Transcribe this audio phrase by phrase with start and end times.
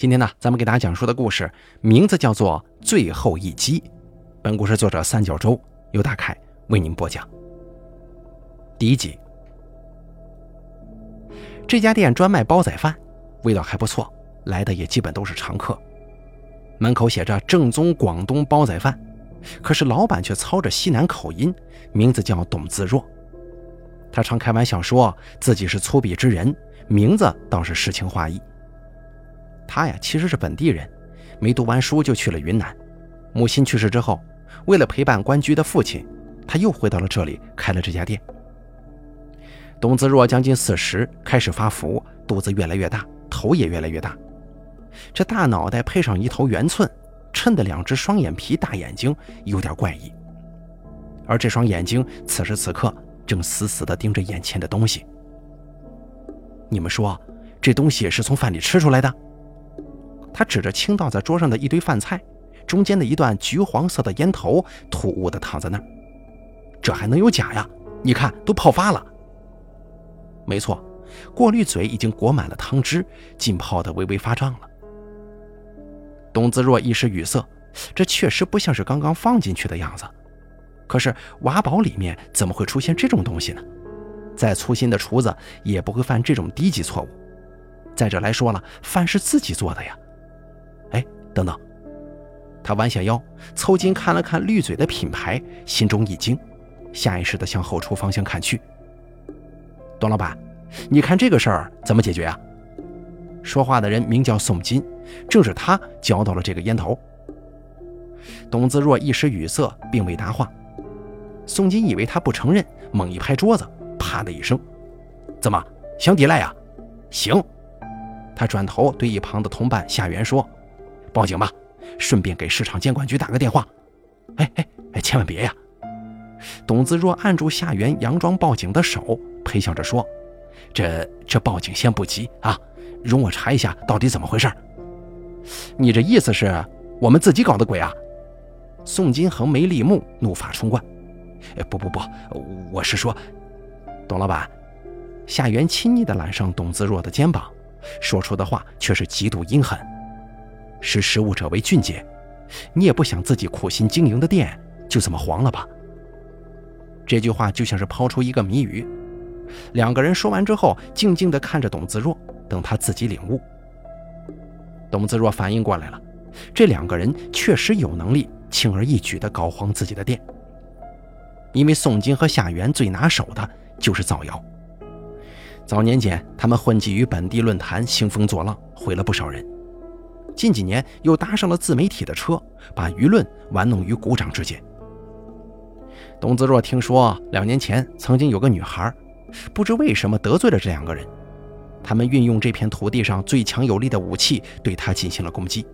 [0.00, 1.52] 今天呢，咱们给大家讲述的故事
[1.82, 3.78] 名字叫做《最后一击》。
[4.40, 5.60] 本故事作者三角洲
[5.92, 6.34] 由大凯
[6.68, 7.28] 为您播讲。
[8.78, 9.18] 第一集，
[11.68, 12.96] 这家店专卖煲仔饭，
[13.42, 14.10] 味道还不错，
[14.44, 15.78] 来的也基本都是常客。
[16.78, 18.98] 门口写着“正宗广东煲仔饭”，
[19.60, 21.54] 可是老板却操着西南口音，
[21.92, 23.06] 名字叫董自若。
[24.10, 26.56] 他常开玩笑说自己是粗鄙之人，
[26.88, 28.40] 名字倒是诗情画意。
[29.72, 30.90] 他呀其实是本地人，
[31.38, 32.76] 没读完书就去了云南。
[33.32, 34.20] 母亲去世之后，
[34.66, 36.04] 为了陪伴关居的父亲，
[36.44, 38.20] 他又回到了这里开了这家店。
[39.80, 44.18] 董子若将近四十，开始发福，肚子越来越大，头也越来越大。
[45.14, 46.90] 这大脑袋配上一头圆寸，
[47.32, 50.12] 衬的两只双眼皮大眼睛有点怪异。
[51.28, 52.92] 而这双眼睛此时此刻
[53.24, 55.06] 正死死地盯着眼前的东西。
[56.68, 57.16] 你们说，
[57.60, 59.14] 这东西是从饭里吃出来的？
[60.32, 62.20] 他指着倾倒在桌上的一堆饭菜，
[62.66, 65.84] 中间的一段橘黄色的烟头突兀地躺在那儿。
[66.82, 67.68] 这还能有假呀？
[68.02, 69.04] 你看，都泡发了。
[70.46, 70.82] 没错，
[71.34, 73.04] 过滤嘴已经裹满了汤汁，
[73.36, 74.60] 浸泡得微微发胀了。
[76.32, 77.44] 董子若一时语塞，
[77.94, 80.04] 这确实不像是刚刚放进去的样子。
[80.86, 83.62] 可是瓦煲里面怎么会出现这种东西呢？
[84.34, 87.08] 再粗心的厨子也不会犯这种低级错误。
[87.94, 89.96] 再者来说了，饭是自己做的呀。
[91.40, 91.58] 等等，
[92.62, 93.20] 他弯下腰，
[93.54, 96.38] 凑近看了看绿嘴的品牌，心中一惊，
[96.92, 98.60] 下意识地向后厨方向看去。
[99.98, 100.36] 董老板，
[100.90, 102.38] 你看这个事儿怎么解决啊？
[103.42, 104.84] 说话的人名叫宋金，
[105.30, 106.98] 正是他交到了这个烟头。
[108.50, 110.50] 董自若一时语塞，并未答话。
[111.46, 113.66] 宋金以为他不承认，猛一拍桌子，
[113.98, 114.60] 啪的一声
[115.40, 115.64] ：“怎么
[115.98, 116.54] 想抵赖呀？
[117.08, 117.42] 行。”
[118.36, 120.46] 他转头对一旁的同伴夏元说。
[121.12, 121.50] 报警吧，
[121.98, 123.66] 顺便给市场监管局打个电话。
[124.36, 125.54] 哎哎哎，千万别呀！
[126.66, 130.06] 董自若按住夏元佯装报警的手，陪笑着说
[130.72, 132.58] ：“这这报警先不急啊，
[133.04, 134.50] 容我查一下到底怎么回事。”
[135.76, 136.64] 你这意思是
[137.00, 137.92] 我们自己搞的鬼啊？
[138.84, 140.82] 宋金恒没立目，怒发冲冠。
[141.56, 142.00] 哎，不不不，
[142.70, 143.14] 我是说，
[144.08, 144.48] 董老板。
[145.26, 147.50] 夏元亲昵地揽上董自若的肩膀，
[148.00, 149.78] 说出的话却是极度阴狠。
[150.80, 152.04] 识时务者为俊杰，
[152.72, 154.58] 你也不想自己苦心经营的店
[154.88, 155.66] 就这么黄了吧？
[157.06, 158.86] 这句话就像是抛出一个谜语。
[159.72, 162.16] 两个人说完之后，静静地看着董自若，
[162.48, 163.40] 等他自己领悟。
[164.90, 166.00] 董自若反应过来了，
[166.54, 170.20] 这两个人确实有能力轻而易举地搞黄自己的店，
[171.52, 173.48] 因为宋金和夏元最拿手的
[173.78, 174.40] 就是造谣。
[175.66, 179.44] 早年间，他们混迹于本地论坛，兴风作浪，毁了不少人。
[180.34, 182.40] 近几年又搭上了自媒体的车，
[182.74, 184.62] 把舆论玩弄于股掌之间。
[186.20, 188.92] 董子若听说两年前曾经有个女孩，
[189.52, 191.06] 不知为什么得罪了这两个人，
[191.82, 195.66] 他们运用这片土地上最强有力的武器对她进行了攻击。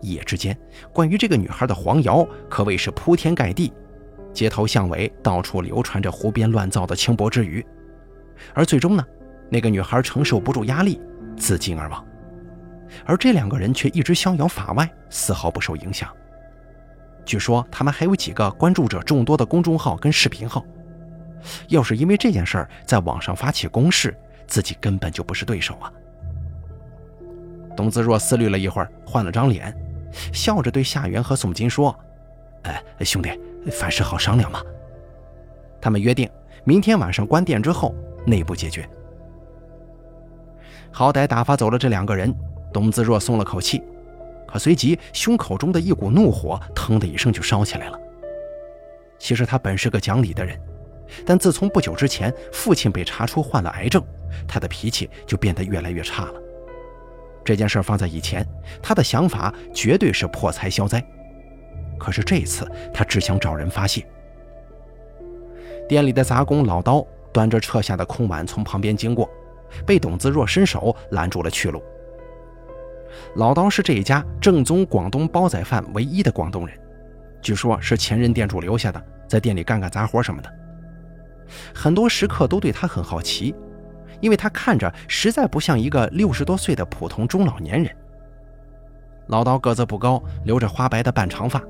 [0.00, 0.56] 一夜之间，
[0.92, 3.72] 关于这个女孩的黄谣可谓是铺天盖地，
[4.32, 7.64] 街头巷尾到处流传着胡编乱造的轻薄之语。
[8.54, 9.04] 而最终呢，
[9.50, 11.00] 那个女孩承受不住压力，
[11.36, 12.04] 自尽而亡。
[13.04, 16.08] 而这两个人却一直逍遥法外，丝毫不受影响。
[17.24, 20.64] 据说他们还有几个关注者众多的公众号跟视频号。
[21.68, 24.16] 要是因为这件事儿在网上发起攻势，
[24.46, 25.92] 自己根本就不是对手啊！
[27.76, 29.72] 董子若思虑了一会儿，换了张脸，
[30.32, 31.96] 笑着对夏元和宋金说
[32.64, 33.30] ：“哎，兄弟，
[33.70, 34.60] 凡事好商量嘛。”
[35.80, 36.28] 他们约定
[36.64, 37.94] 明天晚上关店之后
[38.26, 38.88] 内部解决。
[40.90, 42.34] 好歹打发走了这两个人。
[42.72, 43.82] 董自若松了口气，
[44.46, 47.98] 可随即胸口中的一股怒火腾的一声就烧起来了。
[49.18, 50.58] 其实他本是个讲理的人，
[51.26, 54.02] 但自从不久之前父亲被查出患了癌症，
[54.46, 56.34] 他的脾气就变得越来越差了。
[57.44, 58.46] 这件事放在以前，
[58.82, 61.02] 他的想法绝对是破财消灾，
[61.98, 64.06] 可是这一次他只想找人发泄。
[65.88, 69.28] 店里的杂工老刀端着撤下的空碗从旁边经过，
[69.86, 71.82] 被董自若伸手拦住了去路。
[73.36, 76.76] 老刀是这一家正宗广东煲仔饭唯一的广东人，
[77.40, 80.52] 据说是前任店主留下的，在店里干干杂活什么的。
[81.74, 83.54] 很多食客都对他很好奇，
[84.20, 87.94] 因为他看着实在不像一个六十多岁的普通中老年人。
[89.28, 91.62] 老刀个子不高，留着花白的半长发，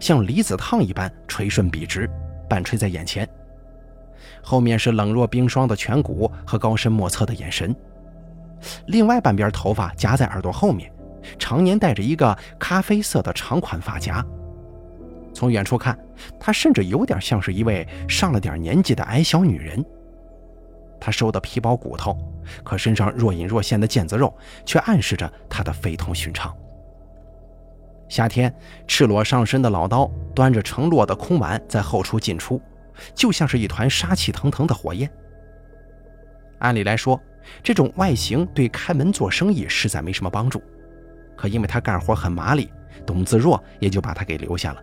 [0.00, 2.08] 像离子烫一般垂顺笔直，
[2.48, 3.28] 半垂在眼前，
[4.42, 7.74] 后面是冷若冰霜的颧骨和高深莫测的眼神。
[8.86, 10.90] 另外半边头发夹在耳朵后面，
[11.38, 14.24] 常年戴着一个咖啡色的长款发夹。
[15.32, 15.98] 从远处看，
[16.38, 19.84] 她甚至有点像是一位上了点年纪的矮小女人。
[21.00, 22.16] 她瘦得皮包骨头，
[22.62, 24.32] 可身上若隐若现的腱子肉
[24.64, 26.54] 却暗示着她的非同寻常。
[28.08, 28.54] 夏天，
[28.86, 32.60] 赤裸上身的老刀端着盛落的空碗在后厨进出，
[33.14, 35.10] 就像是一团杀气腾腾的火焰。
[36.60, 37.20] 按理来说，
[37.62, 40.62] 这种外形对开门做生意实在没什么帮助，
[41.36, 42.70] 可因为他干活很麻利，
[43.06, 44.80] 董自若也就把他给留下了。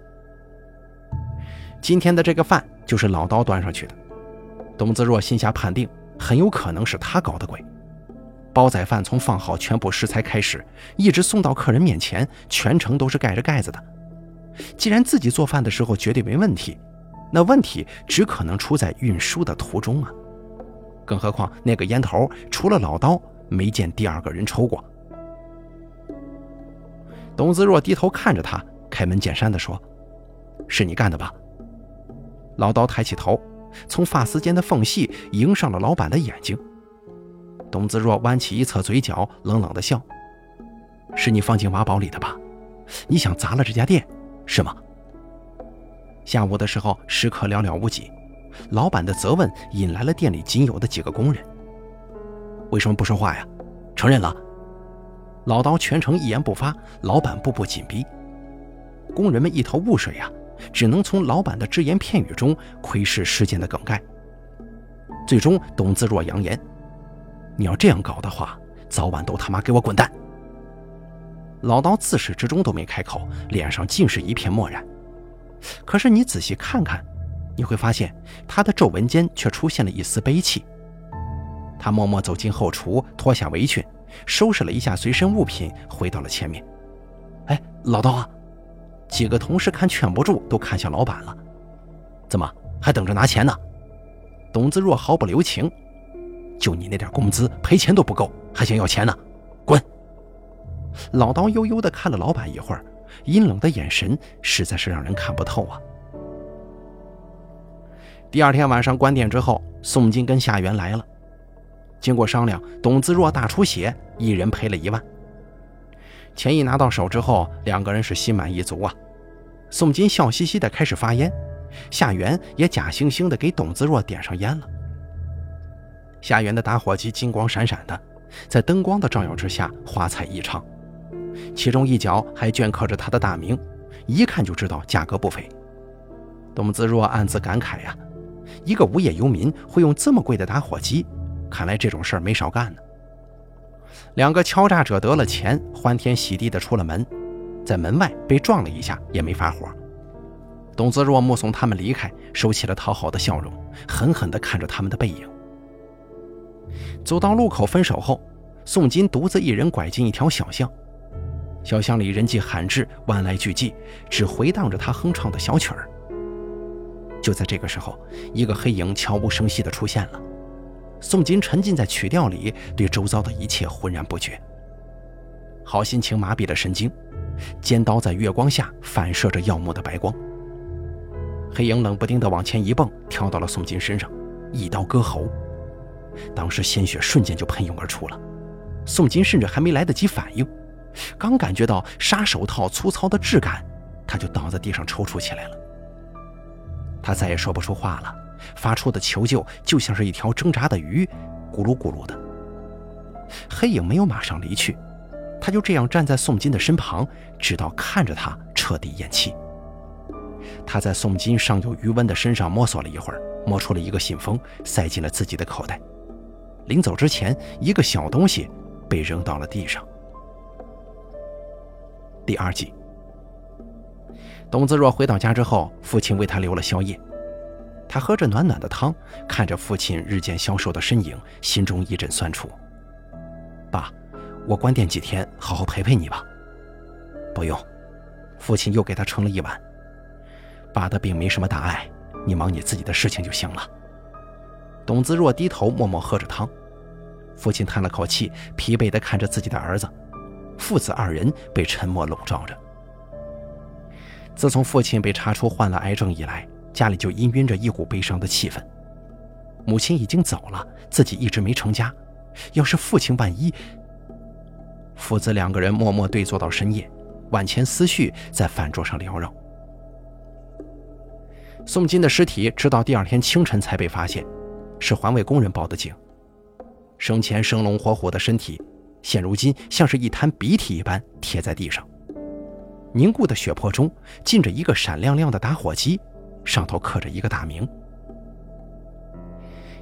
[1.82, 3.96] 今天的这个饭就是老刀端上去的，
[4.78, 7.64] 董自若心下判定，很有可能是他搞的鬼。
[8.54, 10.64] 煲仔饭从放好全部食材开始，
[10.98, 13.84] 一直送到客人面前，全程都是盖着盖子的。
[14.78, 16.78] 既然自己做饭的时候绝对没问题，
[17.32, 20.12] 那问题只可能出在运输的途中啊！
[21.12, 24.82] 更何况那个烟头除了老刀，没见第二个人抽过。
[27.36, 29.78] 董子若低头看着他，开门见山地说
[30.70, 31.34] ：“是你干的吧？”
[32.56, 33.38] 老刀抬起头，
[33.90, 36.58] 从发丝间的缝隙迎上了老板的眼睛。
[37.70, 40.02] 董子若弯起一侧嘴角，冷冷的笑
[41.14, 42.38] ：“是你放进瓦堡里的吧？
[43.10, 44.08] 你想砸了这家店，
[44.46, 44.74] 是吗？”
[46.24, 48.10] 下午的时候，食客寥寥无几，
[48.70, 51.44] 老板的责问引来了店里仅有的几个工人
[52.72, 53.46] ：“为什么不说话呀？
[53.96, 54.36] 承认了？”
[55.46, 58.06] 老刀全程一言不发，老板步步紧逼，
[59.16, 60.30] 工人们一头雾水呀，
[60.72, 64.02] 只能从老板的只言片语中窥视事件的梗概。
[65.28, 66.60] 最终，董自若扬言。
[67.58, 68.58] 你要这样搞的话，
[68.88, 70.12] 早晚都他妈给我滚蛋！
[71.62, 74.86] 老刀自始至终都没开口，脸上尽是一片漠然。
[75.86, 77.04] 可是你仔细看看，
[77.62, 78.12] 你会发现
[78.48, 80.66] 他的皱纹间却出现了一丝悲戚。
[81.78, 83.86] 他默默走进后厨，脱下围裙，
[84.26, 86.66] 收拾了一下随身物品，回到了前面。
[87.46, 88.28] 哎，老刀啊！
[89.08, 91.38] 几个同事看劝不住，都看向老板了。
[92.28, 93.56] 怎么还等着拿钱呢？
[94.52, 95.72] 董子若毫不留情。
[96.60, 99.16] 就你那点工资，赔钱都不够，还想要钱呢？
[99.64, 99.80] 滚！
[101.12, 102.84] 老刀悠悠地看了老板一会儿，
[103.26, 105.80] 阴冷的眼神实在是让人看不透啊。
[108.32, 111.06] 第二天晚上关店之后，宋金跟夏元来了。
[112.00, 115.04] 经过商量，董自若大出血，一人赔了一万。
[116.34, 118.94] 钱一拿到手之后，两个人是心满意足啊。
[119.70, 121.30] 宋金笑嘻嘻的开始发烟，
[121.90, 124.66] 夏元也假惺惺的给董自若点上烟了。
[126.22, 128.00] 夏园的打火机金光闪闪的，
[128.48, 130.64] 在灯光的照耀之下，花彩异常。
[131.54, 133.60] 其中一角还镌刻着他的大名，
[134.08, 135.50] 一看就知道价格不菲。
[136.56, 137.96] 董子若暗自感慨呀，
[138.66, 141.06] 一个无业游民会用这么贵的打火机，
[141.50, 142.82] 看来这种事儿没少干呢。
[144.16, 147.06] 两个敲诈者得了钱，欢天喜地的出了门，
[147.66, 149.70] 在门外被撞了一下，也没发火。
[150.76, 153.54] 董子若目送他们离开，收起了讨好的笑容，
[153.88, 155.30] 狠狠地看着他们的背影。
[157.04, 158.22] 走到路口分手后，
[158.66, 160.70] 宋金独自一人拐进一条小巷。
[161.64, 163.74] 小巷里人迹罕至，万籁俱寂，
[164.10, 165.88] 只回荡着他哼唱的小曲儿。
[167.22, 168.00] 就在这个时候，
[168.34, 170.22] 一个黑影悄无声息地出现了。
[171.00, 174.40] 宋金沉浸在曲调里，对周遭的一切浑然不觉。
[175.64, 176.92] 好心情麻痹了神经，
[177.62, 180.14] 尖刀在月光下反射着耀目的白光。
[181.54, 184.10] 黑影冷不丁地往前一蹦，跳到了宋金身上，
[184.52, 185.28] 一刀割喉。
[186.36, 188.20] 当时鲜血瞬间就喷涌而出了，
[188.86, 190.46] 宋金甚至还没来得及反应，
[191.18, 193.66] 刚感觉到杀手套粗糙的质感，
[194.06, 195.58] 他就倒在地上抽搐起来了。
[197.02, 198.16] 他再也说不出话了，
[198.56, 201.08] 发出的求救就像是一条挣扎的鱼，
[201.52, 202.20] 咕噜咕噜的。
[203.50, 204.78] 黑影没有马上离去，
[205.40, 207.08] 他就这样站在宋金的身旁，
[207.40, 209.34] 直到看着他彻底咽气。
[210.66, 215.80] 他在宋金尚有余温的身上摸索了一会儿，摸出了一个信封，塞进了自己的口袋。
[216.66, 218.50] 临走之前，一个小东西
[218.90, 219.86] 被扔到了地上。
[222.26, 222.74] 第二集，
[224.52, 227.00] 董子若回到家之后，父亲为他留了宵夜。
[227.88, 228.94] 他喝着暖暖的汤，
[229.28, 232.50] 看着父亲日渐消瘦的身影，心中一阵酸楚。
[233.72, 233.90] 爸，
[234.46, 236.22] 我关店几天，好好陪陪你吧。
[237.34, 237.58] 不用，
[238.40, 239.60] 父亲又给他盛了一碗。
[240.74, 241.90] 爸的病没什么大碍，
[242.26, 243.62] 你忙你自己的事情就行了。
[244.86, 246.50] 董子若低头默默喝着汤，
[247.38, 249.88] 父亲叹了口气，疲惫地看着自己的儿子，
[250.58, 252.58] 父子二人被沉默笼罩着。
[254.42, 258.60] 自从父亲被查出患了癌症以来，家里就氤氲着一股悲伤的气氛。
[259.68, 261.94] 母亲已经走了，自己一直没成家，
[262.54, 263.54] 要是父亲万一……
[264.96, 266.90] 父子两个人默默对坐到深夜，
[267.30, 269.32] 万千思绪在饭桌上缭绕。
[271.64, 274.26] 宋金的尸体直到第二天清晨才被发现，
[274.80, 275.94] 是环卫工人报的警。
[276.98, 278.60] 生前生龙活虎的身体，
[279.04, 281.88] 现如今像是一滩鼻涕一般贴在地上。
[282.94, 283.90] 凝固的血泊中
[284.24, 286.00] 浸着一个闪亮亮的打火机，
[286.44, 287.68] 上头刻着一个大名。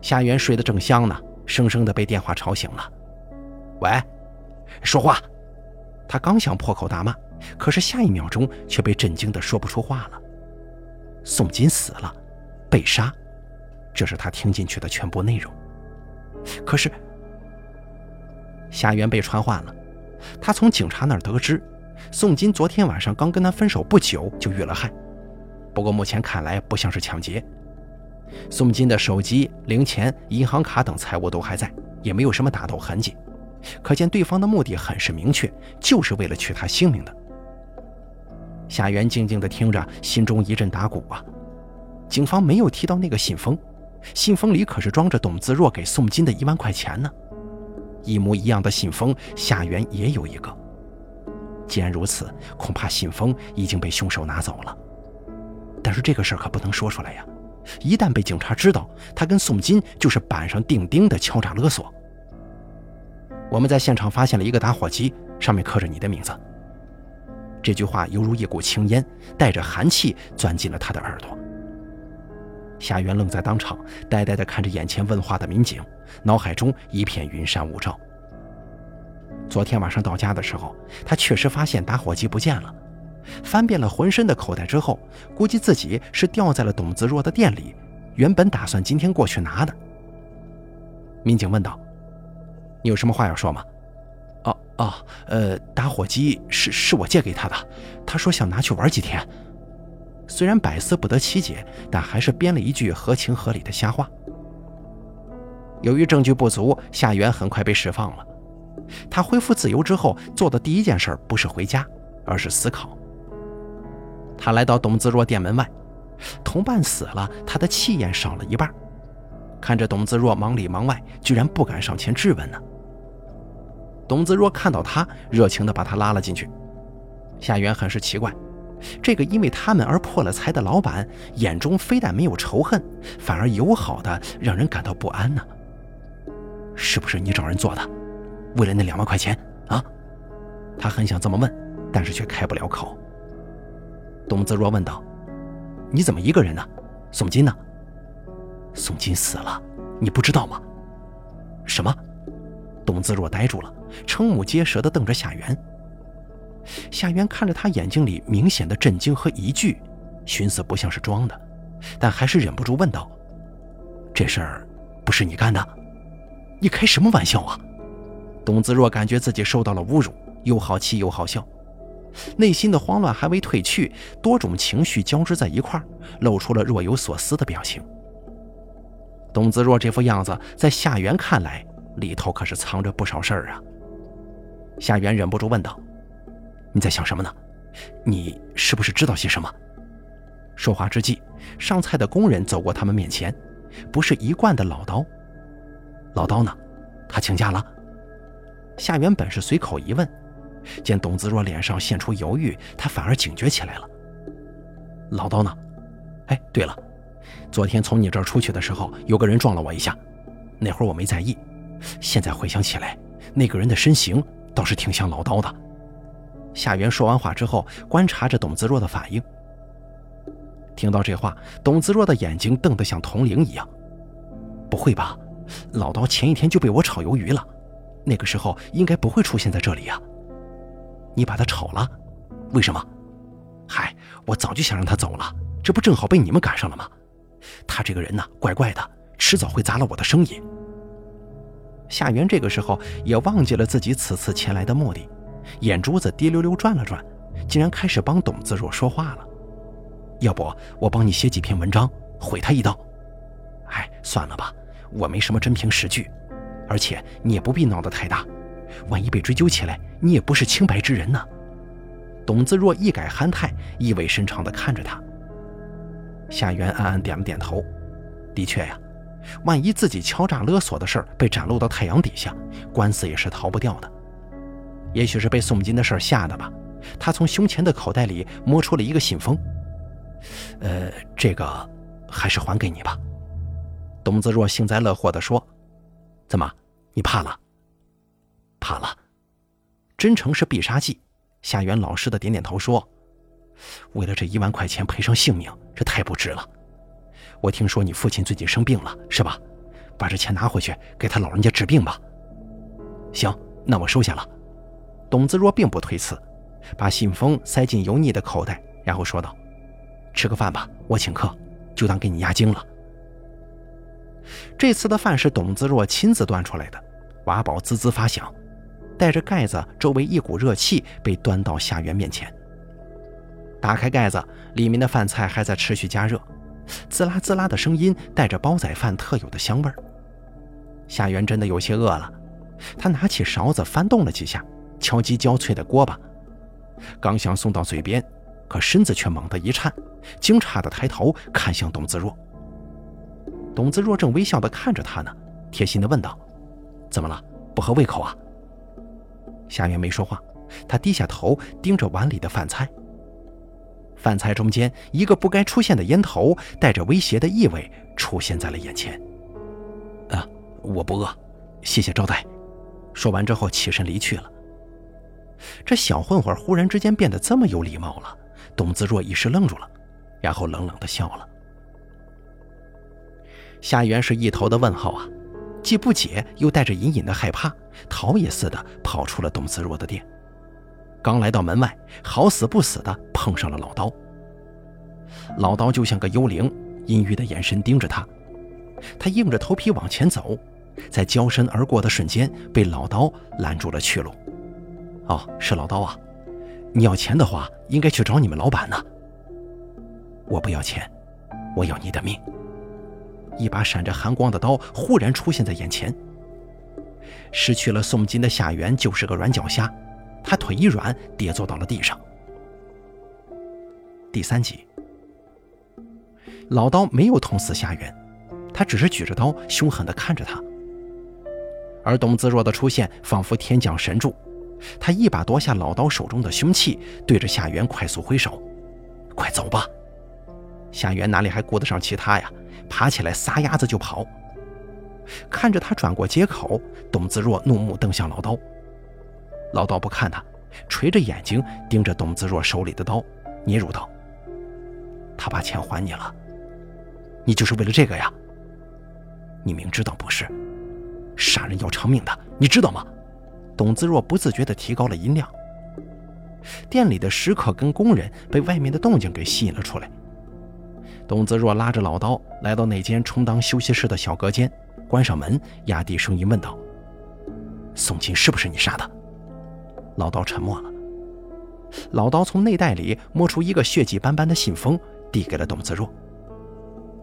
[0.01, 2.91] 夏元睡得正香呢，生生的被电话吵醒了。
[3.81, 3.89] 喂，
[4.83, 5.19] 说话！
[6.07, 7.13] 他刚想破口大骂，
[7.57, 10.21] 可是下一秒钟却被震惊的说不出话了。
[11.23, 12.13] 宋金死了，
[12.69, 13.13] 被杀，
[13.93, 15.53] 这是他听进去的全部内容。
[16.65, 16.89] 可是
[18.71, 19.75] 夏元被传唤了，
[20.41, 21.61] 他从警察那儿得知，
[22.11, 24.91] 宋金昨天晚上刚跟他分手不久就遇了害，
[25.73, 27.43] 不过目前看来不像是抢劫。
[28.49, 33.15] 宋金的手机、零钱、银行卡等财物都还在，也没有什么打斗痕迹，
[33.81, 37.15] 可见对方的目的很是明确，就是为了取他性命的。
[38.67, 41.23] 夏元静静地听着，心中一阵打鼓啊！
[42.07, 43.57] 警方没有提到那个信封，
[44.13, 47.09] 信封里可是装着董自若给宋金的一万块钱呢。
[48.03, 50.55] 一模一样的信封，夏元也有一个。
[51.69, 54.77] 既然如此，恐怕信封已经被凶手拿走了。
[55.81, 57.25] 但是这个事儿可不能说出来呀！
[57.79, 61.93] 一旦被警察知道，他跟宋金就是板上钉钉的敲诈勒索。
[63.51, 66.37] 我们在现场发现了一个打火机，上面刻着你的名字。
[67.61, 69.05] 这句话犹如一股青烟，
[69.37, 71.37] 带着寒气钻进了他的耳朵。
[72.79, 73.77] 夏元愣在当场，
[74.09, 75.83] 呆呆地看着眼前问话的民警，
[76.23, 77.99] 脑海中一片云山雾罩。
[79.49, 80.75] 昨天晚上到家的时候，
[81.05, 82.73] 他确实发现打火机不见了，
[83.43, 84.99] 翻遍了浑身的口袋之后，
[85.35, 87.75] 估计自己是掉在了董子若的店里，
[88.15, 89.73] 原本打算今天过去拿的。
[91.23, 91.77] 民警问道
[92.83, 93.63] ：“你有什么话要说吗？”
[94.45, 94.93] 哦哦，
[95.25, 97.55] 呃，打火机是是我借给他的，
[98.05, 99.21] 他说想拿去玩几天。
[100.27, 104.07] 虽然百思不得其解，但还是编了一句合情合理的瞎话。
[105.81, 108.25] 由于证据不足，夏元很快被释放了。
[109.09, 111.85] 他恢复自由之后做的第一件事不是回家，
[112.25, 112.97] 而是思考。
[114.37, 115.69] 他来到董自若店门外，
[116.43, 118.69] 同伴死了，他的气焰少了一半。
[119.61, 122.57] 看着董自若忙里忙外，居然不敢上前质问呢。
[124.07, 126.49] 董子若看到他，热情地把他拉了进去。
[127.39, 128.33] 夏元很是奇怪，
[129.03, 132.81] 这个因为他们而破了财的老板，眼中非但没有仇恨，
[133.19, 135.41] 反而友好的让人感到不安呢。
[136.73, 137.81] 是不是你找人做的？
[138.57, 139.37] 为了那两万块钱
[139.67, 139.83] 啊？
[140.77, 141.53] 他很想这么问，
[141.91, 142.97] 但是却开不了口。
[144.27, 145.03] 董子若问道
[145.91, 146.65] ：“你怎么一个人呢？
[147.11, 147.53] 宋金呢？”
[148.73, 149.61] 宋金死了，
[149.99, 150.61] 你不知道吗？
[151.65, 151.93] 什么？
[152.85, 153.73] 董自若呆住了，
[154.07, 155.57] 瞠目结舌地瞪着夏元。
[156.91, 159.81] 夏元看着他眼睛里明显的震惊和疑惧，
[160.25, 161.41] 寻思不像是装的，
[161.99, 163.09] 但还是忍不住问道
[164.13, 164.67] ：“这事儿
[165.03, 165.67] 不是你干的？
[166.59, 167.59] 你开什么玩笑啊？”
[168.49, 171.47] 董子若感觉自己受到了侮辱，又好气又好笑，
[172.35, 173.91] 内心的慌乱还未褪去，
[174.23, 175.85] 多种情绪交织在一块儿，
[176.21, 177.79] 露出了若有所思的表情。
[179.31, 181.63] 董子若这副样子，在夏元看来。
[181.97, 183.61] 里头可是藏着不少事儿啊！
[184.79, 185.79] 夏元忍不住问道
[186.73, 187.31] ：“你在想什么呢？
[188.03, 189.53] 你是不是知道些什么？”
[190.57, 191.21] 说话之际，
[191.59, 193.35] 上菜的工人走过他们面前，
[193.91, 195.05] 不是一贯的老刀。
[196.15, 196.51] 老刀呢？
[197.07, 197.63] 他请假了。
[198.79, 200.09] 夏元本是随口一问，
[200.83, 203.87] 见董子若脸上现出犹豫，他反而警觉起来了。
[205.11, 205.53] 老刀呢？
[206.27, 206.75] 哎，对了，
[207.51, 209.95] 昨天从你这儿出去的时候，有个人撞了我一下，
[210.57, 211.37] 那会儿我没在意。
[211.99, 212.97] 现在回想起来，
[213.33, 214.23] 那个人的身形
[214.55, 215.53] 倒是挺像老刀的。
[216.53, 219.21] 夏元说完话之后，观察着董子若的反应。
[220.75, 223.67] 听到这话，董子若的眼睛瞪得像铜铃一样。
[224.69, 225.17] 不会吧？
[225.73, 227.45] 老刀前一天就被我炒鱿鱼了，
[228.05, 229.99] 那个时候应该不会出现在这里呀。
[231.15, 231.87] 你把他炒了？
[232.51, 232.83] 为什么？
[233.67, 236.87] 嗨，我早就想让他走了，这不正好被你们赶上了吗？
[237.67, 240.41] 他这个人呢，怪怪的，迟早会砸了我的生意。
[241.87, 245.07] 夏元这个时候也忘记了自己此次前来的目的，
[245.61, 247.03] 眼珠子滴溜溜转了转，
[247.47, 249.27] 竟然开始帮董自若说话了。
[250.19, 251.89] 要不我帮你写几篇文章，
[252.19, 252.77] 毁他一刀？
[253.69, 254.53] 哎，算了吧，
[254.91, 256.09] 我没什么真凭实据，
[256.69, 258.23] 而且你也不必闹得太大，
[258.87, 261.21] 万一被追究起来，你也不是清白之人呢。
[262.25, 265.01] 董自若一改憨态，意味深长地看着他。
[266.29, 267.63] 夏元暗暗点了点头，
[268.35, 268.79] 的确呀。
[269.43, 272.33] 万一自己敲诈勒索的事儿被展露到太阳底下，
[272.71, 273.91] 官司也是逃不掉的。
[274.93, 276.51] 也许是被宋金的事吓的吧，
[276.99, 279.37] 他从胸前的口袋里摸出了一个信封。
[280.61, 281.69] 呃，这个
[282.07, 282.97] 还是还给你吧。
[284.03, 285.45] 董子若幸灾乐祸地说
[286.29, 286.49] ：“怎么，
[286.93, 287.37] 你怕了？
[288.59, 288.95] 怕了？
[289.97, 291.01] 真诚是必杀技。”
[291.41, 292.87] 夏元老实的点点头说
[293.93, 296.47] ：“为了这一万块钱赔上性命，这太不值了。
[297.41, 299.39] 我听说你父亲最近生病了，是吧？
[299.97, 301.99] 把这钱拿回去给他老人家治病吧。”
[303.11, 304.29] 行，那我收下了。
[305.09, 306.15] 董子若并不推辞，
[306.77, 309.35] 把信封塞进油腻的口袋，然后说道
[310.13, 311.35] ：“吃个饭吧，我请客，
[311.73, 312.63] 就当给你压惊了。”
[314.57, 316.83] 这次的饭是董子若亲自端出来的，
[317.25, 318.33] 瓦煲滋滋发响，
[318.97, 322.33] 带着盖子，周围一股热气被端到夏元面前。
[323.61, 324.23] 打开盖子，
[324.55, 326.21] 里面的饭菜还在持续加热，
[326.89, 329.75] 滋啦滋啦的声音带着煲仔饭特有的香味儿。
[330.87, 332.11] 夏元真的有些饿了。
[332.77, 334.43] 他拿起勺子翻动了几下，
[334.79, 335.97] 敲击焦脆的锅巴，
[336.99, 338.03] 刚想送到嘴边，
[338.47, 339.73] 可身子却猛地一颤，
[340.19, 342.17] 惊诧地抬头看向董子若。
[343.59, 345.13] 董子若正微笑地看着他呢，
[345.51, 346.17] 贴心地问道
[346.89, 347.21] ：“怎么了？
[347.53, 348.15] 不合胃口啊？”
[349.49, 350.17] 夏元没说话，
[350.65, 352.69] 他低下头盯着碗里的饭菜。
[353.97, 358.97] 饭菜中间一个不该出现的烟头，带着威胁的意味出现在了眼前。
[360.09, 360.25] 啊，
[360.61, 361.13] 我不饿，
[361.61, 362.25] 谢谢招待。
[362.93, 364.31] 说完之后，起身离去了。
[365.65, 368.17] 这小混混忽然之间变得这么有礼貌了，
[368.55, 369.69] 董子若一时愣住了，
[370.21, 371.27] 然后冷冷的笑了。
[373.61, 375.07] 夏元是一头的问号啊，
[375.61, 377.53] 既不解又带着隐隐的害怕，
[377.89, 380.05] 逃也似的跑出了董子若的店。
[381.01, 383.91] 刚来到门外，好死不死的碰上了老刀。
[385.37, 386.51] 老刀就像个幽灵，
[386.85, 388.05] 阴郁的眼神盯着他，
[388.97, 390.37] 他硬着头皮往前走。
[390.89, 394.11] 在交身而过的瞬间，被老刀拦住了去路。
[395.07, 395.97] 哦，是老刀啊！
[396.71, 398.81] 你要钱的话，应该去找你们老板呢。
[400.25, 400.89] 我不要钱，
[401.53, 402.17] 我要你的命。
[403.39, 405.91] 一把闪着寒光的刀忽然出现在眼前。
[407.31, 409.73] 失去了宋金的夏元就是个软脚虾，
[410.23, 411.99] 他腿一软，跌坐到了地上。
[414.11, 414.65] 第三集，
[416.49, 417.95] 老刀没有捅死夏元，
[418.53, 420.43] 他只是举着刀，凶狠地看着他。
[421.83, 424.13] 而董子若的出现仿佛天降神助，
[424.79, 428.41] 他一把夺下老刀手中的凶器，对着夏元快速挥手
[429.15, 429.65] ：“快走吧！”
[430.71, 432.31] 夏元哪里还顾得上其他呀？
[432.69, 434.05] 爬起来撒丫子就跑。
[435.29, 438.37] 看着他转过街口，董子若怒目瞪向老刀。
[439.53, 440.23] 老刀不看他，
[440.67, 443.03] 垂着眼睛盯着董子若手里的刀，
[443.45, 443.89] 嗫嚅道
[445.17, 446.13] ：“他把钱还你了，
[447.25, 448.13] 你就是为了这个呀？
[449.43, 450.27] 你明知道不是。”
[451.17, 452.85] 杀人要偿命的，你知道吗？
[453.57, 455.27] 董子若不自觉地提高了音量。
[456.69, 459.89] 店里的食客跟工人被外面的动静给吸引了出来。
[461.09, 464.49] 董子若拉着老刀来到那间充当休息室的小隔间，
[464.87, 466.55] 关上门，压低声音问道
[467.73, 468.91] ：“宋琴是不是你杀的？”
[469.97, 470.69] 老刀沉默了。
[471.93, 474.79] 老刀从内袋里摸出一个血迹斑斑的信封，
[475.11, 475.91] 递给了董子若。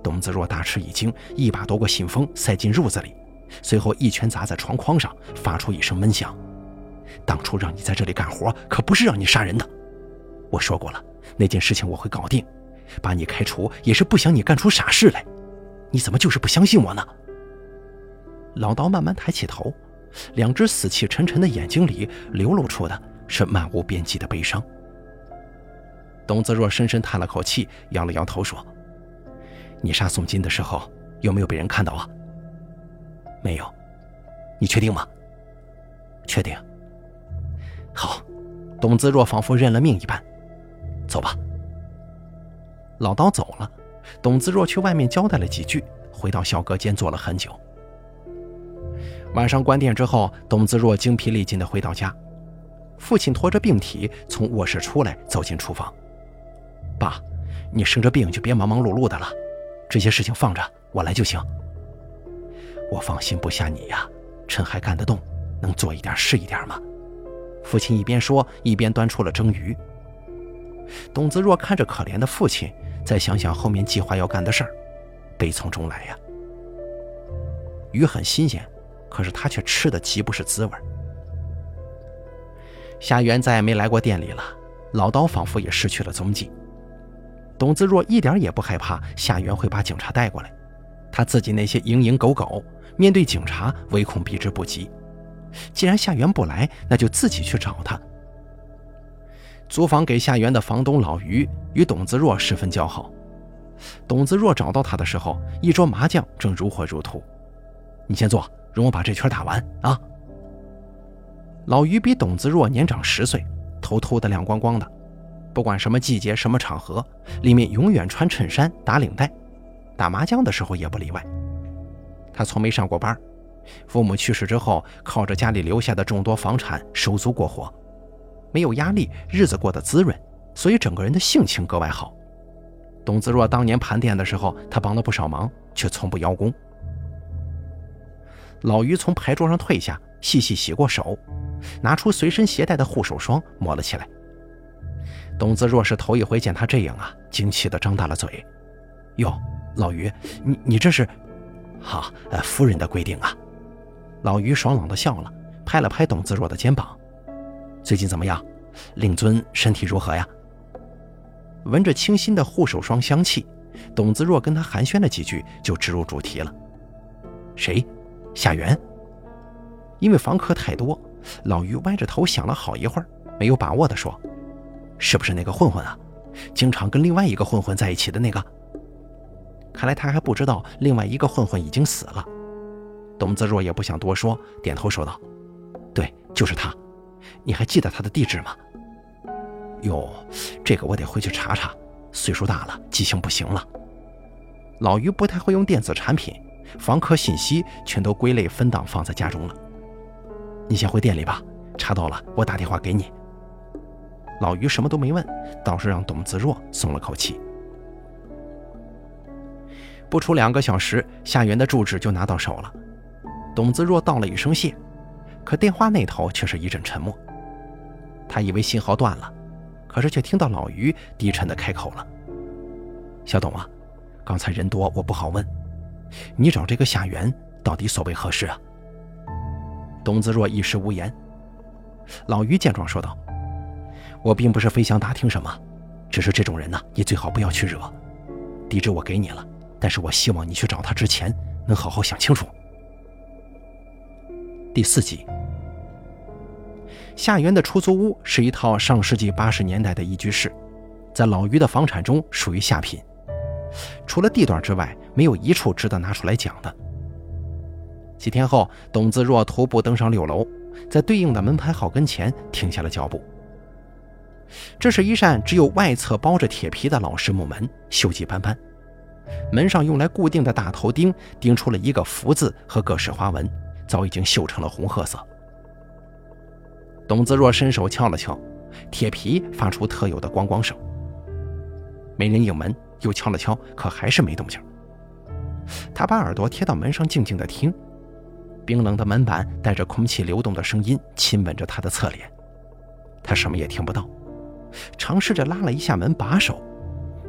[0.05, 3.12] 董子若大吃一惊，一把夺过信封，塞进褥子里。
[3.61, 6.33] 随后一拳砸在床框上，发出一声闷响。
[7.25, 9.69] 当初让你在这里干活，可不是让你杀人的。
[10.49, 11.05] 我说过了，
[11.37, 12.47] 那件事情我会搞定，
[13.03, 15.25] 把你开除也是不想你干出傻事来。
[15.90, 17.07] 你怎么就是不相信我呢？
[18.57, 19.72] 老刀慢慢抬起头，
[20.35, 24.62] 两只死气沉沉的眼睛里流露出的是漫无边际的悲伤。
[26.27, 28.64] 董子若深深叹了口气，摇了摇头说
[29.81, 32.09] ：“你杀宋金的时候，有没有被人看到啊？”
[33.44, 33.75] 没有，
[34.59, 35.07] 你确定吗？
[36.27, 36.57] 确定。
[37.94, 38.20] 好，
[38.81, 40.20] 董子若仿佛认了命一般，
[41.07, 41.37] 走吧。
[42.98, 43.70] 老刀走了，
[44.22, 47.50] 董子若去外面交代了几句，回到小隔间坐了很久。
[49.35, 52.14] 晚上关店之后，董子若精疲力尽的回到家，
[52.98, 55.92] 父亲拖着病体从卧室出来，走进厨房。
[56.98, 57.20] 爸，
[57.70, 59.28] 你生着病就别忙忙碌碌的了，
[59.90, 61.38] 这些事情放着，我来就行。
[62.90, 64.09] 我放心不下你呀，
[64.48, 65.18] 趁还干得动，
[65.61, 66.80] 能做一点是一点吗？
[67.62, 69.76] 父亲一边说，一边端出了蒸鱼。
[71.12, 72.72] 董子若看着可怜的父亲，
[73.05, 74.70] 再想想后面计划要干的事儿，
[75.38, 76.16] 悲从中来呀。
[77.92, 78.66] 鱼很新鲜，
[79.09, 80.72] 可是他却吃的极不是滋味。
[83.01, 84.42] 夏元再也没来过店里了，
[84.92, 86.51] 老刀仿佛也失去了踪迹。
[87.59, 90.53] 董子若一点也不害怕夏元会把警察带过来，
[91.11, 92.62] 他自己那些蝇营狗苟。
[92.99, 94.90] 面对警察，唯恐避之不及，
[95.75, 98.01] 既然夏元不来，那就自己去找他。
[99.68, 103.11] 租房给夏元的房东老于与董子若十分交好。
[104.09, 107.22] 董子若找到他的时候，一桌麻将正如火如荼。
[108.07, 110.00] 你先坐，容我把这圈打完啊。
[111.66, 113.44] 老于比董子若年长十岁，
[113.83, 114.90] 头秃得亮光光的，
[115.52, 117.05] 不管什么季节、什么场合，
[117.42, 119.31] 里面永远穿衬衫、打领带，
[119.96, 121.26] 打麻将的时候也不例外。
[122.33, 123.18] 他从没上过班，
[123.88, 127.72] 父母去世之后，靠着家里留下的众多房产收租过活，
[128.52, 130.16] 没有压力，日子过得滋润，
[130.54, 132.14] 所以整个人的性情格外好。
[133.04, 136.52] 董子若当年盘店的时候，他帮了不少忙，却从不邀功。
[138.62, 141.16] 老于从牌桌上退下，细细洗过手，
[141.80, 144.09] 拿出随身携带的护手霜抹了起来。
[145.38, 148.44] 董子若是头一回见他这样啊，惊奇地张大了嘴
[149.16, 149.32] ：“哟，
[149.76, 150.11] 老于，
[150.42, 151.06] 你你这是？
[151.80, 152.11] 哈，
[152.42, 153.32] 夫人的规定啊。”
[154.22, 155.32] 老于爽朗地笑了，
[155.64, 156.98] 拍了拍董子若的肩膀
[157.87, 158.44] ：“最近怎么样？
[158.96, 160.27] 令尊身体如何呀？”
[161.66, 163.46] 闻着清新的护手霜香气，
[163.94, 166.53] 董子若跟他寒暄了几句，就直入主题了
[167.55, 167.87] ：“谁？
[168.35, 168.77] 夏元。”
[170.01, 171.01] 因为房客太多，
[171.44, 173.07] 老于歪着头想了好一会儿，
[173.38, 174.20] 没有把握地说
[174.99, 175.96] ：“是不是那个混混啊？
[176.53, 178.44] 经常跟另外一个混混在一起的那个？”
[179.72, 182.25] 看来他还不知道另外一个混混已经死了。
[183.16, 185.20] 董子若也不想多说，点头说道
[185.94, 186.75] ：“对，就是他。
[187.45, 188.57] 你还记得他的地址吗？”
[189.83, 190.11] 哟，
[190.65, 191.73] 这个我得回去查查。
[192.12, 193.62] 岁数大了，记性不行了。
[194.81, 196.35] 老于不太会用电子产品，
[196.79, 199.55] 房客信息全都归类分档放在家中了。
[200.67, 201.43] 你先回店里吧，
[201.77, 203.12] 查到了我打电话给你。
[204.41, 205.27] 老于什么都没问，
[205.65, 207.39] 倒是让董子若松了口气。
[210.09, 212.73] 不出两个小时，夏元的住址就拿到手了。
[213.55, 214.75] 董子若道了一声谢，
[215.46, 217.16] 可电话那头却是一阵沉默。
[218.28, 219.32] 他以为信号断了。
[219.88, 222.06] 可是却听到老于低沉的开口了
[223.24, 223.66] ：“小董啊，
[224.26, 225.42] 刚才人多，我不好问。
[226.37, 227.32] 你找这个夏元
[227.64, 228.61] 到底所为何事啊？”
[230.04, 231.11] 董子若一时无言。
[232.26, 233.16] 老于见状说道
[234.22, 235.50] ：“我并不是非想打听什么，
[236.11, 237.80] 只是这种人呢，你最好不要去惹。
[238.68, 239.42] 地址我给你了，
[239.80, 241.35] 但是我希望你去找他之前
[241.66, 242.46] 能好好想清楚。”
[244.74, 245.26] 第四集。
[247.16, 250.52] 夏园的出租屋是一套上世纪八十年代的一居室，
[251.14, 253.00] 在老于的房产中属于下品。
[254.07, 256.76] 除了地段之外，没有一处值得拿出来讲的。
[258.18, 260.46] 几天后，董子若徒步登上六楼，
[260.90, 263.22] 在对应的门牌号跟前停下了脚步。
[264.79, 268.57] 这是一扇只有外侧包着铁皮的老式木门，锈迹斑斑。
[269.50, 273.50] 门上用来固定的大头钉钉出了一个福字和各式花纹，
[273.88, 275.18] 早已经锈成了红褐色。
[277.09, 278.38] 董子若伸手敲了敲，
[278.90, 280.77] 铁皮发出特有的咣咣声。
[282.16, 284.61] 没人应门，又敲了敲，可还是没动静。
[285.95, 287.73] 他把耳朵贴到门上，静静的听。
[288.64, 292.29] 冰冷的门板带着空气流动的声音，亲吻着他的侧脸。
[293.23, 294.09] 他什么也听不到，
[294.99, 296.61] 尝试着拉了一下门把手，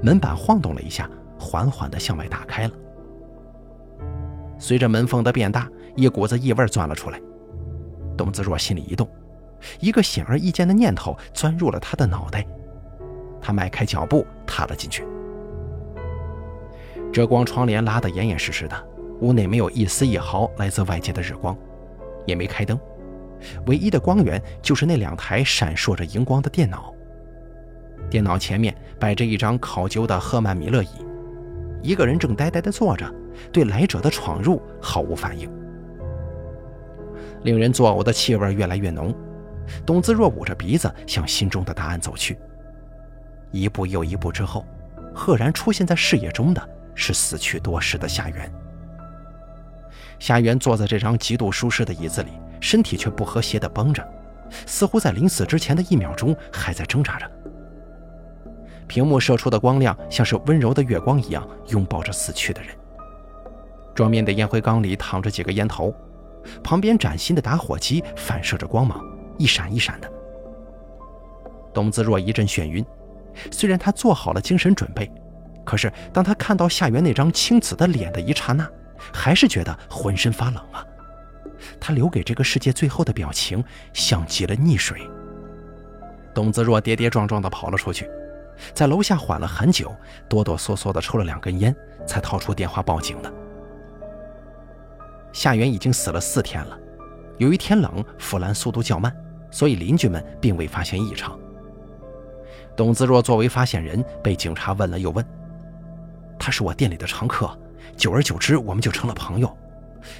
[0.01, 1.09] 门板晃动了一下，
[1.39, 2.73] 缓缓的向外打开了。
[4.57, 7.21] 随着门缝的变大，一股子异味钻了出来。
[8.17, 9.07] 董子若心里一动。
[9.79, 12.45] 一个显而易见的念头钻入了他的脑袋，
[13.41, 15.03] 他迈开脚步踏了进去。
[17.11, 18.75] 遮光窗帘拉得严严实实的，
[19.21, 21.57] 屋内没有一丝一毫来自外界的日光，
[22.25, 22.79] 也没开灯，
[23.65, 26.93] 唯一的光源就是那两台闪烁着荧光的电脑。
[28.09, 30.89] 电脑前面摆着一张考究的赫曼米勒椅，
[31.81, 33.11] 一个人正呆呆地坐着，
[33.51, 35.49] 对来者的闯入毫无反应。
[37.43, 39.13] 令人作呕的气味越来越浓。
[39.85, 42.37] 董子若捂着鼻子向心中的答案走去，
[43.51, 44.65] 一步又一步之后，
[45.13, 48.51] 赫然出现在视野中的是死去多时的夏元。
[50.19, 54.05] 夏元坐在这张极度舒适的椅子里，身体却不和谐地绷着，
[54.65, 57.29] 似乎在临死之前的一秒钟还在挣扎着。
[58.87, 62.75] 屏幕射出的光亮像是温柔的月光一样，拥抱着死去的人。
[63.93, 65.93] 桌面的烟灰缸里躺着几个烟头，
[66.63, 69.03] 旁边崭新的打火机反射着光芒。
[69.37, 70.11] 一闪一闪的，
[71.73, 72.85] 董子若一阵眩晕。
[73.51, 75.11] 虽然他做好了精神准备，
[75.63, 78.67] 可是当他看到夏元那张青紫的脸的一刹那，
[79.13, 80.83] 还是觉得浑身发冷啊！
[81.79, 85.07] 他留给这个世界最后的表情，像极了溺水。
[86.33, 88.09] 董子若跌跌撞撞地跑了出去，
[88.73, 89.95] 在楼下缓了很久，
[90.27, 91.75] 哆哆嗦嗦地抽了两根烟，
[92.07, 93.31] 才掏出电话报警的。
[95.31, 96.77] 夏元已经死了四天了。
[97.37, 99.15] 由于天冷，腐烂速度较慢，
[99.49, 101.37] 所以邻居们并未发现异常。
[102.75, 105.25] 董子若作为发现人，被警察问了又问。
[106.37, 107.49] 他是我店里的常客，
[107.95, 109.57] 久而久之，我们就成了朋友。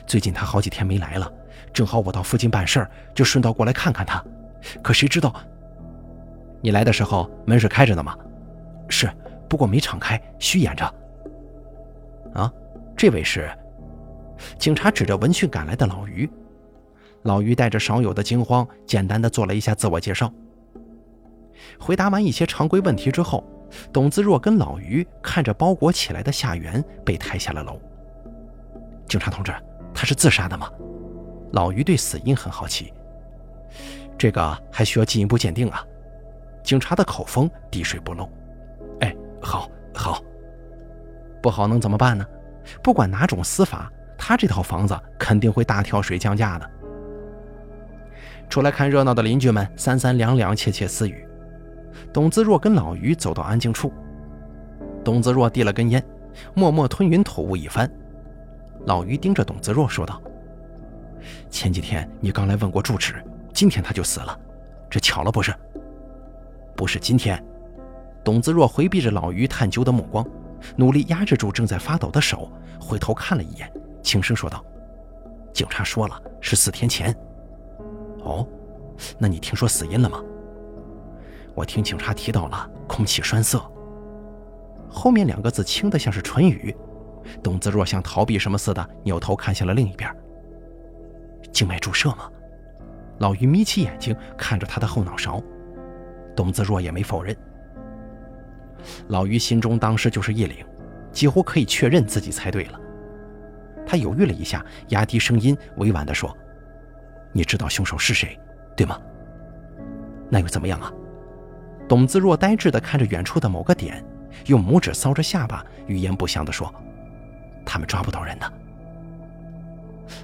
[0.07, 1.31] 最近他好几天没来了，
[1.71, 4.23] 正好我到附近办事儿，就顺道过来看看他。
[4.81, 5.33] 可谁知道，
[6.61, 8.17] 你来的时候门是开着的吗？
[8.89, 9.07] 是，
[9.47, 10.85] 不过没敞开，虚掩着。
[12.33, 12.51] 啊，
[12.97, 13.49] 这位是？
[14.57, 16.27] 警察指着闻讯赶来的老于。
[17.23, 20.31] 老于带着少有的惊慌，简单的做了一下自我介绍。
[21.79, 23.43] 回答完一些常规问题之后，
[23.91, 27.79] 董子若跟老于看着包裹起来的夏元被抬下了楼。
[29.07, 29.53] 警察同志，
[29.93, 30.69] 他是自杀的吗？
[31.51, 32.93] 老于对死因很好奇。
[34.17, 35.85] 这个还需要进一步鉴定啊。
[36.63, 38.29] 警察的口风滴水不漏。
[39.01, 40.21] 哎，好，好。
[41.41, 42.25] 不好能怎么办呢？
[42.83, 46.69] 不管哪种死法，他这套房子肯定会大跳水降价的。
[48.49, 51.27] 出来看热闹的邻居们三三两两窃窃私语。
[52.13, 53.91] 董子若跟老于走到安静处，
[55.03, 56.03] 董子若递了根烟，
[56.53, 57.89] 默默吞云吐雾一番。
[58.85, 60.21] 老于盯着董子若说道
[61.49, 63.15] ：“前几天你刚来问过住址，
[63.53, 64.39] 今天他就死了，
[64.89, 65.53] 这巧了不是？
[66.75, 67.43] 不是今天。”
[68.23, 70.25] 董子若回避着老于探究的目光，
[70.75, 74.63] 努力压制住正在发抖的手，回头看了一眼，轻声说道
[75.53, 77.15] ：“警察说了，是四天前。
[78.27, 78.47] 哦，
[79.17, 80.21] 那你听说死因了吗？”
[81.55, 83.59] 我听警察提到了空气栓塞，
[84.89, 86.75] 后面两个字轻得像是唇语。
[87.43, 90.09] 董子若像逃避什么似的，扭头看向了另一边。
[91.51, 92.29] 静脉注射吗？
[93.19, 95.41] 老于眯起眼睛看着他的后脑勺，
[96.35, 97.35] 董子若也没否认。
[99.07, 100.63] 老于心中当时就是一凛，
[101.11, 102.79] 几乎可以确认自己猜对了。
[103.85, 106.35] 他犹豫了一下，压低声音，委婉地说
[107.37, 108.35] ：“你知道凶手是谁，
[108.75, 108.99] 对吗？
[110.27, 110.91] 那又怎么样啊？”
[111.87, 114.03] 董子若呆滞地看着远处的某个点，
[114.47, 116.73] 用拇指搔着下巴，语焉不详地说
[117.63, 118.53] ：“他们抓不到人的。”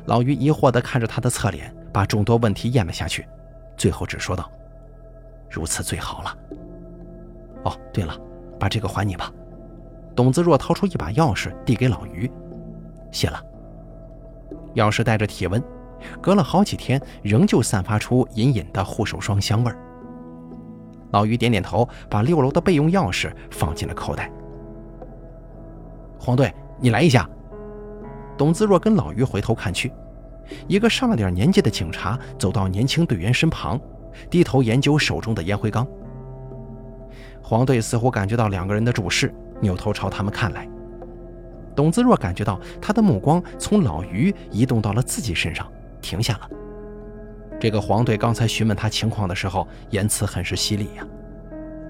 [0.05, 3.27] 老于疑惑地看着他的侧脸，把众多问题咽了下去，
[3.77, 4.49] 最后只说道
[5.51, 6.35] ：“如此最好了。”
[7.63, 8.19] 哦，对了，
[8.59, 9.31] 把这个还你吧。
[10.15, 12.29] 董子若掏出一把钥匙递给老于
[13.13, 13.39] ：“谢了。”
[14.73, 15.63] 钥匙带着体温，
[16.21, 19.77] 隔了好几天，仍旧散发出隐隐的护手霜香味儿。
[21.11, 24.31] 老于点点头，把六楼的备用钥匙放进了口袋。
[26.17, 27.29] 黄队，你来一下。
[28.35, 29.91] 董子若跟老于回头看去，
[30.67, 33.79] 一个上了点年纪的警察走到年轻队员身旁，
[34.29, 35.87] 低头研究手中的烟灰缸。
[37.41, 40.67] 黄队似乎感觉到两个人的注视，扭头朝他们看来。
[41.75, 45.67] 董子若感觉到他的目光从老于移动到了自己身上，
[46.03, 46.49] 停下了。
[47.59, 51.07] 这个黄队刚才询问他情况的时候，言辞很是犀利呀。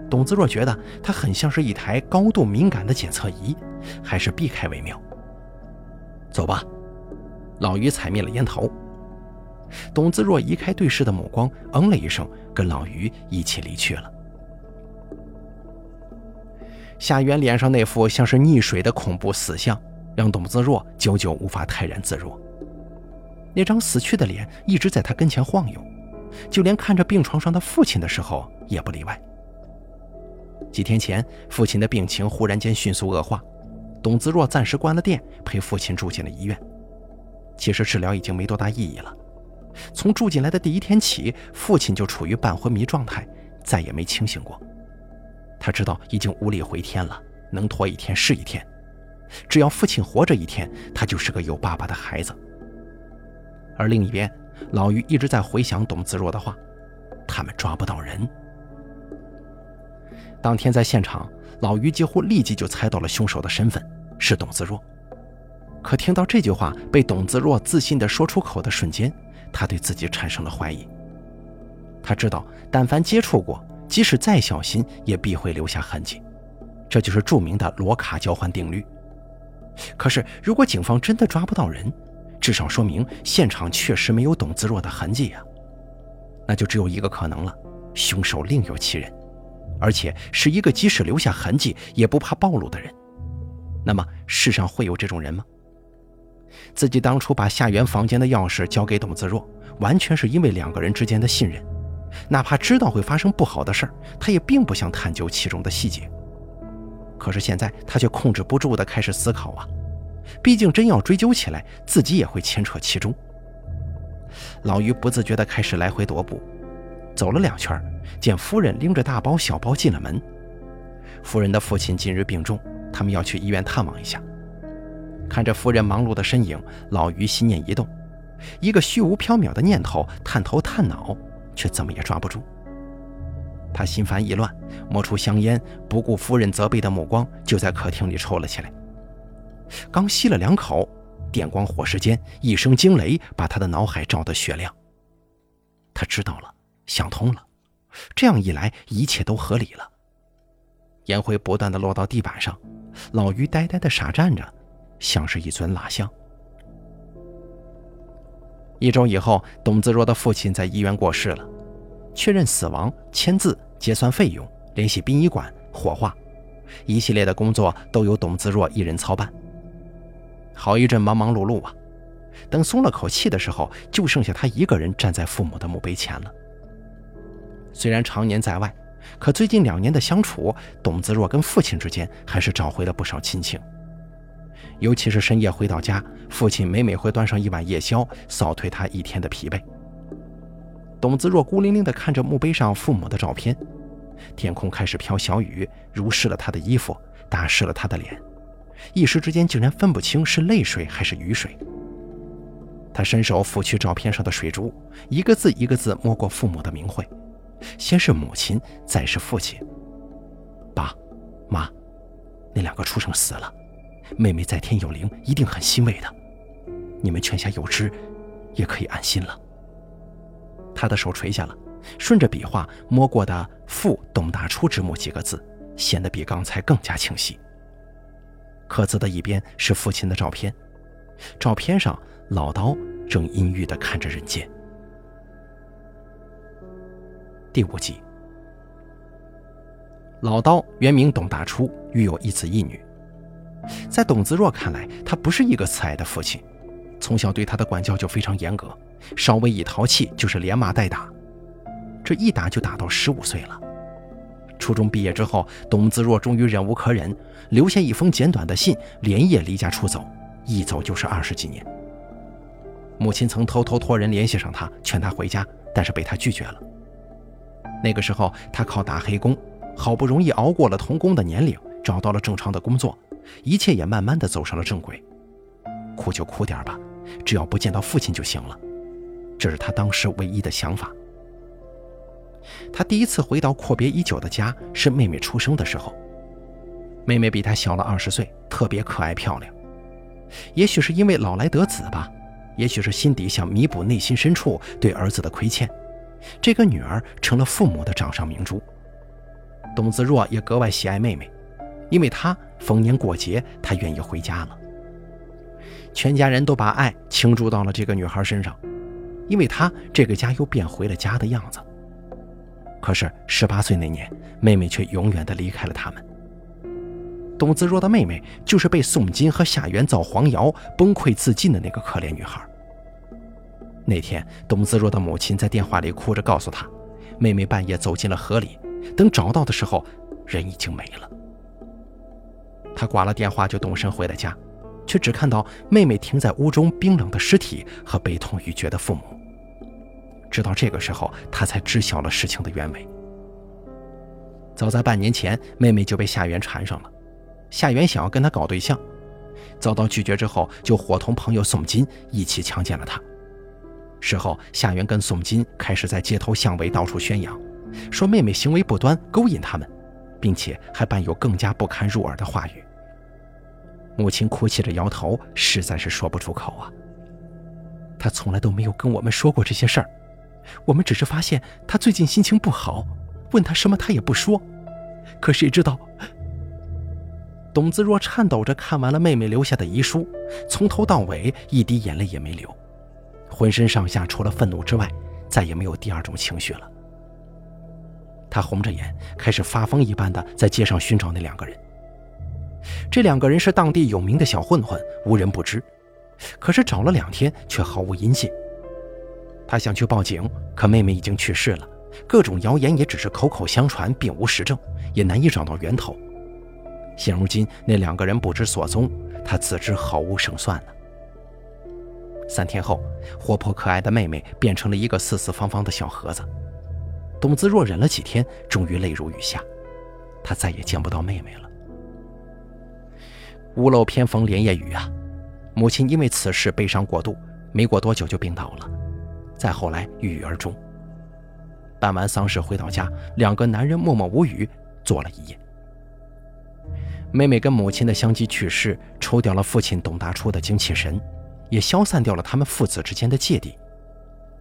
[0.10, 3.58] 董子若觉得他很像是一台高度敏感的检测仪，
[4.04, 5.02] 还是避开为妙。
[6.32, 6.64] 走吧，
[7.60, 8.72] 老于踩灭了烟头。
[9.92, 14.12] 董子若移开对视的目光，嗯了一声，跟老于一起离去了。
[17.00, 19.76] 夏元脸上那副像是溺水的恐怖死相，
[20.16, 22.40] 让董子若久久无法泰然自若。
[23.54, 25.82] 那张死去的脸一直在他跟前晃悠，
[26.50, 29.22] 就连看着病床上的父亲的时候也不例外。
[30.72, 33.42] 几天前，父亲的病情忽然间迅速恶化，
[34.02, 36.60] 董子若暂时关了店，陪父亲住进了医院。
[37.58, 39.16] 其实治疗已经没多大意义了。
[39.94, 43.28] 从住进来的第一天起，父亲就处于半昏迷状态，
[43.64, 44.60] 再也没清醒过。
[45.60, 48.66] 他知道已经无力回天了，能拖一天是一天。
[49.48, 52.36] 只要父亲活着一天，他就是个有爸爸的孩子。
[53.78, 54.32] 而另一边，
[54.72, 56.56] 老于一直在回想董子若的话
[57.28, 58.28] ：“他们抓不到人。”
[60.42, 61.30] 当天在现场，
[61.62, 63.82] 老于几乎立即就猜到了凶手的身份
[64.20, 64.82] 是董子若。
[65.82, 69.12] 可听到这句话被董子若自信地说出口的瞬间，
[69.52, 70.88] 他对自己产生了怀疑。
[72.02, 76.22] 他知道，但凡接触过，即使再小心，也必会留下痕迹。
[76.90, 78.86] 这就是著名的罗卡交换定律。
[79.98, 81.92] 可是，如果警方真的抓不到人，
[82.44, 85.42] 至少说明现场确实没有董子若的痕迹呀，
[86.46, 87.56] 那就只有一个可能了：
[87.94, 89.10] 凶手另有其人，
[89.80, 92.94] 而且是一个即使留下痕迹也不怕暴露的人。
[93.86, 95.42] 那么世上会有这种人吗？
[96.76, 99.48] 自己当初把夏元房间的钥匙交给董子若，
[99.80, 101.66] 完全是因为两个人之间的信任，
[102.28, 106.12] 哪怕知道会发生不好的事儿，他也并不想探究其中的细节。
[107.18, 109.66] 可是现在他却控制不住地开始思考啊。
[110.42, 113.14] 毕竟，真要追究起来，自己也会牵扯其中。
[114.64, 116.42] 老于不自觉地开始来回踱步，
[117.16, 117.82] 走了两圈，
[118.20, 120.22] 见夫人拎着大包小包进了门。
[121.24, 122.60] 夫人的父亲近日病重，
[122.92, 124.22] 他们要去医院探望一下。
[125.30, 127.88] 看着夫人忙碌的身影，老于心念一动，
[128.60, 131.16] 一个虚无缥缈的念头探头探脑，
[131.56, 132.42] 却怎么也抓不住。
[133.74, 134.54] 他心烦意乱，
[134.90, 135.60] 摸出香烟，
[135.90, 138.72] 不顾夫人责备的目光，就在客厅里抽了起来。
[139.92, 140.88] 刚吸了两口，
[141.32, 144.74] 电光火石间，一声惊雷把他的脑海照得雪亮。
[145.94, 146.54] 他知道了，
[146.86, 147.46] 想通了，
[148.16, 149.90] 这样一来，一切都合理了。
[151.06, 152.58] 烟灰不断的落到地板上，
[153.12, 154.54] 老于呆呆的傻站着，
[155.00, 156.10] 像是一尊蜡像。
[158.80, 161.48] 一周以后，董自若的父亲在医院过世了，
[162.14, 166.16] 确认死亡、签字、结算费用、联系殡仪馆、火化，
[166.86, 169.32] 一系列的工作都由董自若一人操办。
[170.54, 171.74] 好一阵忙忙碌碌啊！
[172.50, 176.32] 等松了口气的时候，就剩下他一个人站在父母的墓碑前了。
[177.72, 178.74] 虽然常年在外，
[179.20, 183.60] 可最近两年的相处，董子若跟父亲之间还是找回了不少亲情。
[184.80, 189.62] 尤其是深夜回到家，父亲每每会端上一碗夜宵，扫退他一天的疲惫。
[191.02, 193.56] 董子若孤零零地看着墓碑上父母的照片，
[194.36, 196.96] 天空开始飘小雨，濡湿了他的衣服，
[197.30, 198.20] 打湿了他的脸。
[198.94, 201.58] 一时之间，竟然分不清是泪水还是雨水。
[202.94, 204.74] 他伸手拂去照片上的水珠，
[205.10, 207.08] 一个字一个字摸过父母的名讳，
[207.78, 209.60] 先是母亲，再是父亲。
[210.76, 210.94] 爸，
[211.50, 211.68] 妈，
[212.54, 213.52] 那两个畜生死了，
[214.16, 216.16] 妹妹在天有灵，一定很欣慰的。
[217.02, 217.92] 你们泉下有知，
[218.54, 219.40] 也可以安心了。
[220.76, 221.58] 他的手垂下了，
[221.98, 225.44] 顺着笔画摸过的“父董大初之墓”几个字，
[225.76, 227.40] 显得比刚才更加清晰。
[228.74, 230.52] 刻字的一边是父亲的照片，
[231.40, 231.96] 照片上
[232.30, 232.76] 老刀
[233.08, 234.50] 正阴郁地看着人间。
[237.54, 238.02] 第五集，
[240.22, 242.84] 老刀原名董大初，育有一子一女。
[243.92, 246.44] 在董子若看来，他不是一个慈爱的父亲，
[247.00, 248.76] 从小对他的管教就非常严格，
[249.16, 251.08] 稍微一淘气就是连骂带打，
[252.04, 253.63] 这一打就打到十五岁了。
[254.60, 257.16] 初中毕业之后，董子若终于忍无可忍，
[257.50, 260.06] 留下一封简短的信，连夜离家出走，
[260.46, 261.66] 一走就是二十几年。
[262.98, 266.62] 母亲曾偷偷托人联系上他，劝他回家，但是被他拒绝了。
[267.84, 269.36] 那个时候，他靠打黑工，
[269.76, 272.98] 好不容易熬过了童工的年龄，找到了正常的工作，
[273.44, 275.04] 一切也慢慢的走上了正轨。
[275.98, 276.80] 哭就哭点吧，
[277.26, 278.58] 只要不见到父亲就行了，
[279.38, 280.90] 这是他当时唯一的想法。
[282.72, 285.96] 他第一次回到阔别已久的家是妹妹出生的时候。
[287.06, 289.54] 妹妹比他小了二十岁，特别可爱漂亮。
[290.54, 292.10] 也许是因为老来得子吧，
[292.56, 295.70] 也许是心底想弥补内心深处对儿子的亏欠，
[296.42, 298.62] 这个女儿成了父母的掌上明珠。
[299.76, 301.30] 董子若也格外喜爱妹妹，
[301.90, 304.58] 因为她逢年过节，她愿意回家了。
[305.94, 308.56] 全家人都把爱倾注到了这个女孩身上，
[309.28, 311.60] 因为她这个家又变回了家的样子。
[312.84, 316.06] 可是十八岁那年，妹妹却永远的离开了他们。
[317.40, 322.46] 董子若的妹妹就是被宋金和夏元造黄谣崩溃自尽的那个可怜女孩。
[323.86, 326.68] 那天，董子若的母亲在电话里哭着告诉她，
[327.18, 328.60] 妹妹半夜走进了河里，
[328.98, 329.86] 等找到的时候，
[330.26, 331.10] 人已经没了。
[332.76, 334.36] 他挂了电话就动身回了家，
[334.86, 339.04] 却只看到妹妹停在屋中冰冷的尸体和悲痛欲绝的父母。
[340.34, 342.88] 直到这个时候，他才知晓了事情的原委。
[344.56, 346.92] 早在半年前，妹妹就被夏元缠上了。
[347.52, 348.76] 夏元想要跟她搞对象，
[349.60, 353.00] 遭到拒绝之后，就伙同朋友宋金一起强奸了她。
[354.00, 357.40] 事后，夏元跟宋金开始在街头巷尾到处宣扬，
[357.92, 359.70] 说妹妹行为不端，勾引他们，
[360.20, 362.64] 并且还伴有更加不堪入耳的话语。
[363.96, 366.72] 母亲哭泣着摇头，实在是说不出口啊。
[368.00, 369.88] 她从来都没有跟我们说过这些事儿。
[370.66, 372.86] 我们只是发现他最近心情不好，
[373.32, 374.42] 问他什么他也不说。
[375.20, 375.80] 可谁知道？
[377.54, 380.08] 董子若颤抖着看完了妹妹留下的遗书，
[380.50, 382.50] 从头到尾一滴眼泪也没流，
[383.30, 384.90] 浑身上下除了愤怒之外，
[385.30, 386.70] 再也没有第二种情绪了。
[388.30, 391.56] 他红着眼，开始发疯一般的在街上寻找那两个人。
[392.90, 395.64] 这两个人是当地有名的小混混，无人不知。
[396.40, 398.32] 可是找了两天，却毫无音信。
[399.48, 401.68] 他想去报警，可妹妹已经去世了，
[402.08, 404.58] 各种谣言也只是口口相传，并无实证，
[404.94, 405.96] 也难以找到源头。
[406.98, 408.90] 现如今那两个人不知所踪，
[409.26, 410.64] 他自知毫无胜算了。
[412.30, 412.82] 三天后，
[413.20, 416.24] 活泼可爱的妹妹变成了一个四四方方的小盒子。
[417.20, 419.42] 董子若忍了几天，终于泪如雨下，
[420.24, 421.50] 她再也见不到妹妹了。
[423.56, 424.90] 屋漏偏逢连夜雨啊！
[425.54, 427.16] 母亲因为此事悲伤过度，
[427.52, 428.70] 没过多久就病倒了，
[429.44, 430.56] 再后来郁郁而终。
[431.78, 434.48] 办完丧事回到家，两个男人默默无语，
[434.86, 435.38] 坐了一夜。
[437.12, 440.98] 妹妹跟母亲的相继去世，抽掉了父亲董大初的精气神，
[441.50, 443.54] 也消散掉了他们父子之间的芥蒂。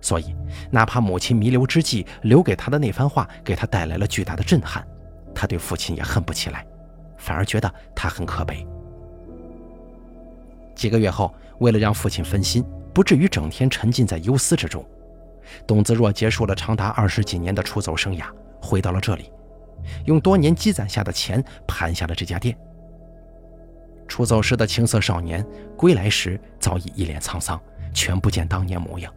[0.00, 0.36] 所以，
[0.70, 4.86] 哪怕母亲弥留之际留给他的那番话给他带来了巨大的震撼，
[5.34, 6.64] 他对父亲也恨不起来，
[7.16, 8.64] 反而觉得他很可悲。
[10.76, 12.64] 几个月后，为了让父亲分心，
[12.94, 14.84] 不至于整天沉浸在忧思之中，
[15.66, 18.26] 董子若结束了长达二十几年的出走生涯，
[18.60, 19.32] 回到了这里。
[20.04, 22.56] 用多年积攒下的钱盘下了这家店。
[24.06, 25.44] 出走时的青涩少年
[25.76, 27.60] 归来时早已一脸沧桑，
[27.94, 29.12] 全不见当年模样。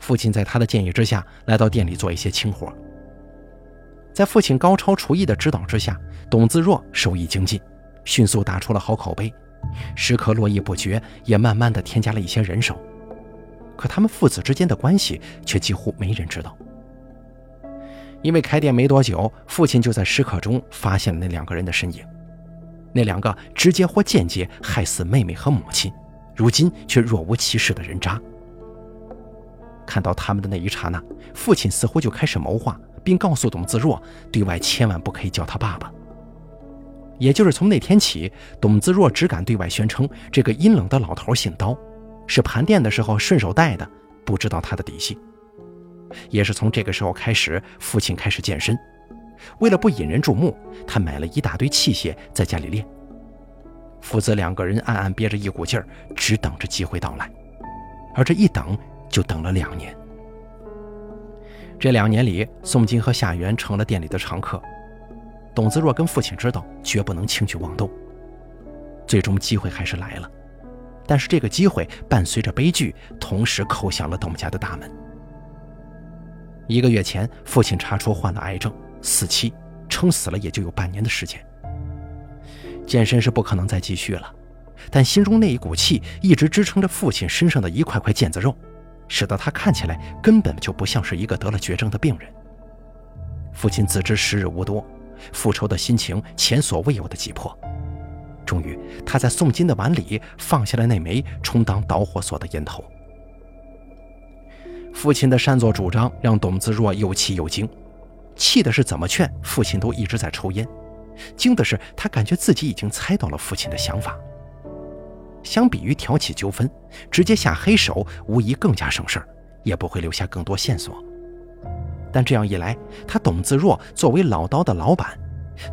[0.00, 2.72] 父亲在他的建议之下来到店里做一些轻活。
[4.12, 5.98] 在父亲高超厨艺的指导之下，
[6.30, 7.60] 董自若手艺精进，
[8.04, 9.32] 迅速打出了好口碑，
[9.94, 12.78] 食客络绎不绝，也慢慢的添加了一些人手。
[13.76, 16.56] 可他们父子之间的关系却几乎没人知道。
[18.22, 22.04] 因为开店没多久，父亲就在食客中发现了那两个人的身影，
[22.92, 25.92] 那两个直接或间接害死妹妹和母亲，
[26.36, 28.20] 如今却若无其事的人渣。
[29.84, 31.02] 看到他们的那一刹那，
[31.34, 34.00] 父亲似乎就开始谋划，并告诉董自若，
[34.30, 35.92] 对外千万不可以叫他爸爸。
[37.18, 41.76] 也就是从那天起，董自若只敢对外宣称这个阴冷的老头姓刀，
[42.26, 43.88] 是盘店的时候顺手带的，
[44.24, 45.18] 不知道他的底细。
[46.28, 48.78] 也是从这个时候开始，父亲开始健身。
[49.60, 50.56] 为了不引人注目，
[50.86, 52.86] 他买了一大堆器械在家里练。
[54.00, 57.30] 父子两个人暗暗憋着一股劲儿，只等着机会到来。
[58.14, 58.76] 而这一等
[59.08, 59.96] 就等了两年。
[61.78, 64.62] 这两年里，宋金和夏元成了店里的常客。
[65.54, 67.90] 董子若跟父亲知道，绝不能轻举妄动。
[69.06, 70.30] 最终机会还是来了，
[71.06, 74.90] 但是这个机会伴随着悲剧，同时叩响了董家的大门。
[76.68, 78.72] 一个月前，父亲查出患了癌症，
[79.02, 79.52] 死期，
[79.88, 81.44] 撑死了也就有半年的时间。
[82.86, 84.32] 健身是不可能再继续了，
[84.90, 88.56] 但心中那一股气一直支撑着父亲身上的一块块腱子肉，
[89.08, 92.32] 使得他看起来根本就不像是一个得了绝症的病人。
[93.52, 94.84] 父亲自知时日无多，
[95.32, 97.56] 复仇的心情前所未有的急迫。
[98.44, 102.84] 终于，他在宋金的碗里放下了那枚充当导火索的烟头。
[104.92, 107.66] 父亲的擅作主张让董自若又气又惊，
[108.36, 110.68] 气的是怎么劝父亲都一直在抽烟，
[111.36, 114.18] 惊的是他感觉自己已经猜到了父亲的想法。
[115.42, 116.70] 相比于挑起纠纷，
[117.10, 119.28] 直接下黑手无疑更加省事儿，
[119.62, 121.02] 也不会留下更多线索。
[122.12, 122.76] 但这样一来，
[123.08, 125.18] 他董自若作为老刀的老板，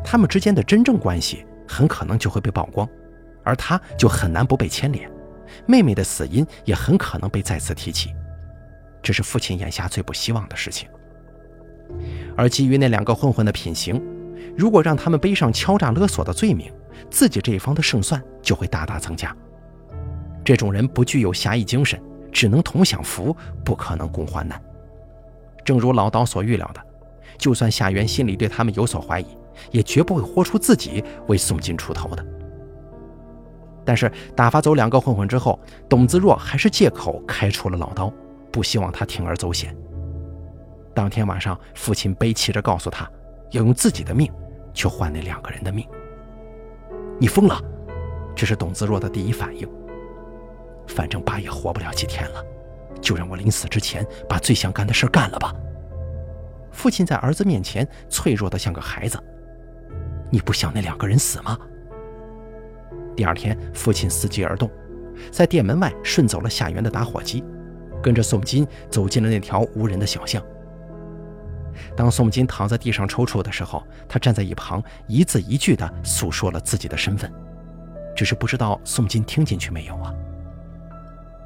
[0.04, 2.88] 他们之间的真正关系很可能就会被曝光，
[3.44, 5.12] 而他就很难不被牵连，
[5.68, 8.14] 妹妹的死因也很可能被再次提起。
[9.02, 10.88] 这是父亲眼下最不希望的事情。
[12.36, 14.02] 而基于那两个混混的品行，
[14.56, 16.72] 如果让他们背上敲诈勒索的罪名，
[17.10, 19.36] 自己这一方的胜算就会大大增加。
[20.44, 24.62] 这种人不具有侠义精神，只能同享福，不可能共患难。
[25.70, 26.82] 正如老刀所预料的，
[27.38, 29.38] 就算夏元心里对他们有所怀疑，
[29.70, 32.26] 也绝不会豁出自己为宋金出头的。
[33.86, 38.11] 但是打发走两个混混之后，董自若还是借口开除了老刀。
[38.51, 39.78] 不希望他铤而走险。
[40.95, 43.07] 当天晚上，父亲悲泣着告诉他，
[43.51, 44.28] 要用自己的命
[44.74, 45.88] 去换那两个人的命。
[47.20, 47.61] 你疯了！
[48.36, 49.70] 这是董自若的第一反应。
[50.88, 52.43] 反正爸也活不了几天了，
[53.02, 55.54] 就让我临死之前把最想干的事干了吧。
[56.72, 59.18] 父亲在儿子面前脆弱的像个孩子。
[60.32, 61.58] 你不想那两个人死吗？
[63.16, 64.70] 第二天，父亲伺机而动，
[65.32, 67.43] 在店门外顺走了夏园的打火机。
[68.02, 70.41] 跟着宋金走进了那条无人的小巷。
[71.97, 77.30] 当宋金躺在地上抽搐的时候，他站在一旁，一字一句地诉说了自己的身份，
[78.16, 80.14] 只是不知道宋金听进去没有啊。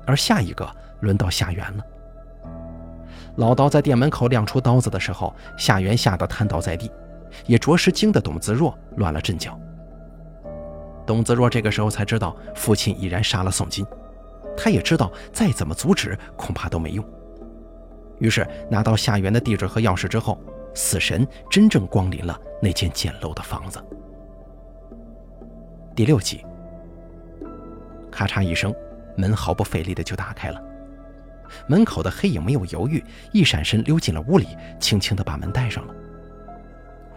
[0.06, 0.70] 而下一个
[1.04, 1.84] 轮到夏元了。
[3.36, 6.92] 老刀在店门口亮出刀子的时候，夏元吓得瘫倒在地，
[7.46, 9.60] 也着实惊得董子若乱了阵脚。
[11.06, 13.86] 董子若这个时候才知道，父亲已然杀了宋金。
[14.56, 17.04] 他也知道再怎么阻止恐怕都没用，
[18.20, 20.40] 于是拿到夏元的地址和钥匙之后，
[20.76, 23.84] 死神真正光临了那间简陋的房子。
[25.96, 26.46] 第六集，
[28.12, 28.74] 咔嚓一声，
[29.18, 30.62] 门毫不费力的就打开了。
[31.68, 34.48] 门口的黑影没有犹豫，一闪身溜进了屋里，
[34.80, 35.94] 轻轻的把门带上了。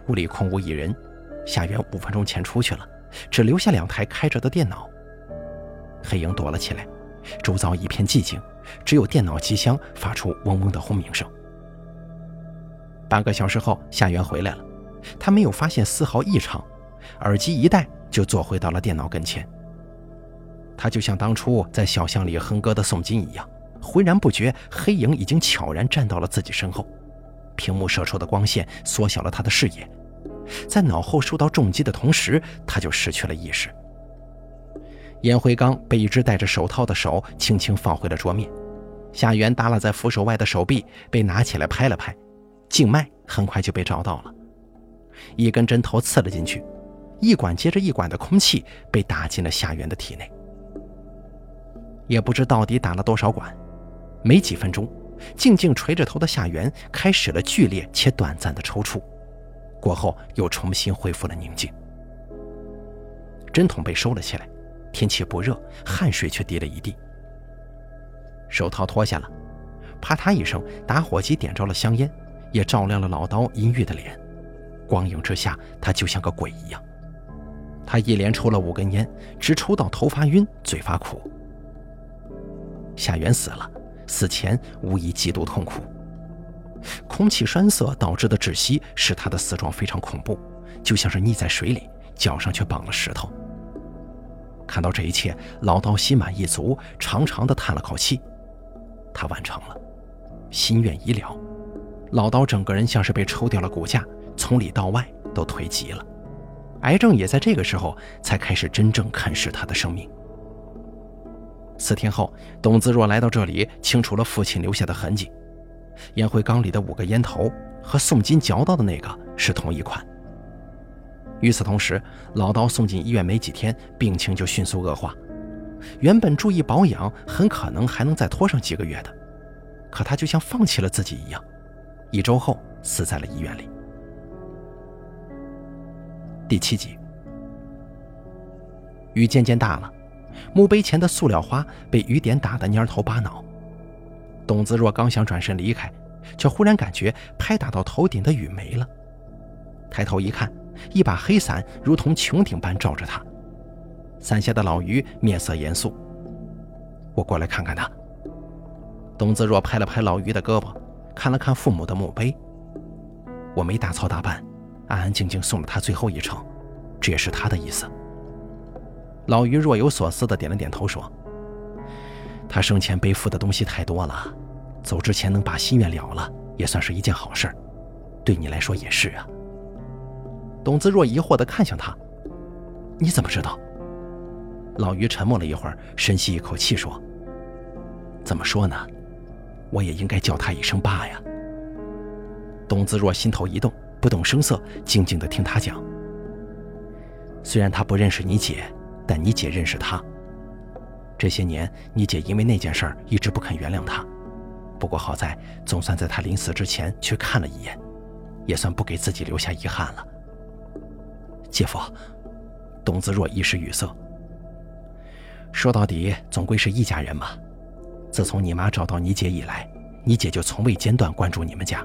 [0.07, 0.95] 屋里空无一人，
[1.45, 2.87] 夏元五分钟前出去了，
[3.29, 4.89] 只留下两台开着的电脑。
[6.03, 6.87] 黑影躲了起来，
[7.43, 8.41] 周遭一片寂静，
[8.85, 11.29] 只有电脑机箱发出嗡嗡的轰鸣声。
[13.09, 14.63] 半个小时后，夏元回来了，
[15.19, 16.63] 他没有发现丝毫异常，
[17.21, 19.47] 耳机一戴就坐回到了电脑跟前。
[20.77, 23.49] 他就像当初在小巷里哼歌的宋金一样，
[23.81, 26.87] 浑然不觉黑影已经悄然站到了自己身后，
[27.55, 29.89] 屏幕射出的光线缩小了他的视野，
[30.67, 33.69] 在脑后受到重击的同时，他就失去了意识。
[35.21, 38.49] 烟灰缸被一只戴着手套的手轻轻放回了桌面，
[39.11, 42.15] 夏元耷拉在扶手外的手臂被拿起来拍了拍，
[42.69, 44.33] 静脉很快就被找到了，
[45.35, 46.63] 一根针头刺了进去，
[47.19, 50.31] 一管接着一管的空气被打进了夏元的体内。
[52.05, 53.53] 也不知到底打了多少管，
[54.23, 54.87] 没几分钟，
[55.35, 59.01] 静静垂着头的夏元开始了剧烈且短暂的抽搐，
[59.79, 61.71] 过后又重新恢复了宁静。
[63.53, 64.47] 针筒被收了起来，
[64.91, 66.95] 天气不热，汗水却滴了一地。
[68.49, 69.29] 手套脱下了，
[70.01, 72.09] 啪嗒一声，打火机点着了香烟，
[72.51, 74.19] 也照亮了老刀阴郁的脸。
[74.87, 76.81] 光影之下，他就像个鬼一样。
[77.85, 79.09] 他一连抽了五根烟，
[79.39, 81.21] 直抽到头发晕，嘴发苦。
[82.95, 83.69] 夏元死了，
[84.07, 85.83] 死前无疑极度痛苦。
[87.07, 90.39] 空气栓塞导致的窒息使他的死状非常恐怖，
[90.81, 93.29] 就像是溺在水里，脚上却绑了石头。
[94.65, 98.21] 看到这一切，老刀心满意足，长长的叹了口气。
[99.13, 99.75] 他完成了，
[100.51, 101.35] 心愿已了。
[102.11, 104.05] 老刀整个人像是被抽掉了骨架，
[104.37, 106.05] 从里到外都颓极了。
[106.81, 110.09] 癌症也在这个时候才开始真正啃噬他的生命。
[111.77, 115.31] 四天后，董子若来到这里，清除了父亲留下的痕迹。
[116.15, 117.51] 烟灰缸里的五个烟头
[117.81, 120.05] 和宋金嚼到的那个是同一款。
[121.39, 122.01] 与此同时，
[122.33, 125.13] 老刀送进医院没几天，病情就迅速恶化。
[125.99, 129.15] 原本注意保养，很可能还能再拖上几个月的，
[129.91, 131.43] 可他就像放弃了自己一样，
[132.11, 133.69] 一周后死在了医院里。
[136.47, 136.97] 第七集，
[139.13, 139.91] 雨渐渐大了。
[140.53, 143.43] 墓碑前的塑料花被雨点打得蔫头巴脑，
[144.45, 145.91] 董子若刚想转身离开，
[146.37, 148.87] 却忽然感觉拍打到头顶的雨没了。
[149.89, 150.51] 抬头一看，
[150.91, 153.21] 一把黑伞如同穹顶般罩着他。
[154.19, 155.95] 伞下的老于面色严肃
[157.15, 157.89] ：“我过来看看他。”
[159.17, 160.75] 董子若拍了拍老于的胳膊，
[161.15, 162.35] 看了看父母的墓碑
[163.55, 164.43] ：“我没大操大办，
[164.87, 166.45] 安安静静送了他最后一程，
[166.99, 167.89] 这也是他的意思。”
[169.27, 171.09] 老于若有所思地点了点头，说
[172.47, 174.33] ：“他生前背负的东西太多了，
[174.81, 177.53] 走之前能把心愿了了，也算是一件好事
[178.23, 179.27] 对你来说也是啊。”
[180.63, 181.95] 董子若疑惑地看向他
[182.97, 183.59] ：“你怎么知道？”
[184.77, 187.01] 老于沉默了一会儿，深吸一口气说
[188.23, 188.75] ：“怎么说呢？
[189.71, 191.21] 我也应该叫他一声爸呀。”
[192.67, 195.83] 董子若心头一动，不动声色，静静地听他讲。
[197.43, 198.63] 虽然他不认识你姐。
[199.07, 200.03] 但你姐认识他。
[201.17, 204.05] 这些年，你姐因为那件事一直不肯原谅他。
[204.79, 205.35] 不过好在，
[205.65, 207.79] 总算在他临死之前去看了一眼，
[208.45, 210.07] 也算不给自己留下遗憾了。
[211.49, 211.79] 姐夫，
[212.85, 213.87] 董子若一时语塞。
[215.51, 217.29] 说到底，总归是一家人嘛。
[218.11, 219.67] 自从你妈找到你姐以来，
[220.03, 221.83] 你姐就从未间断关注你们家。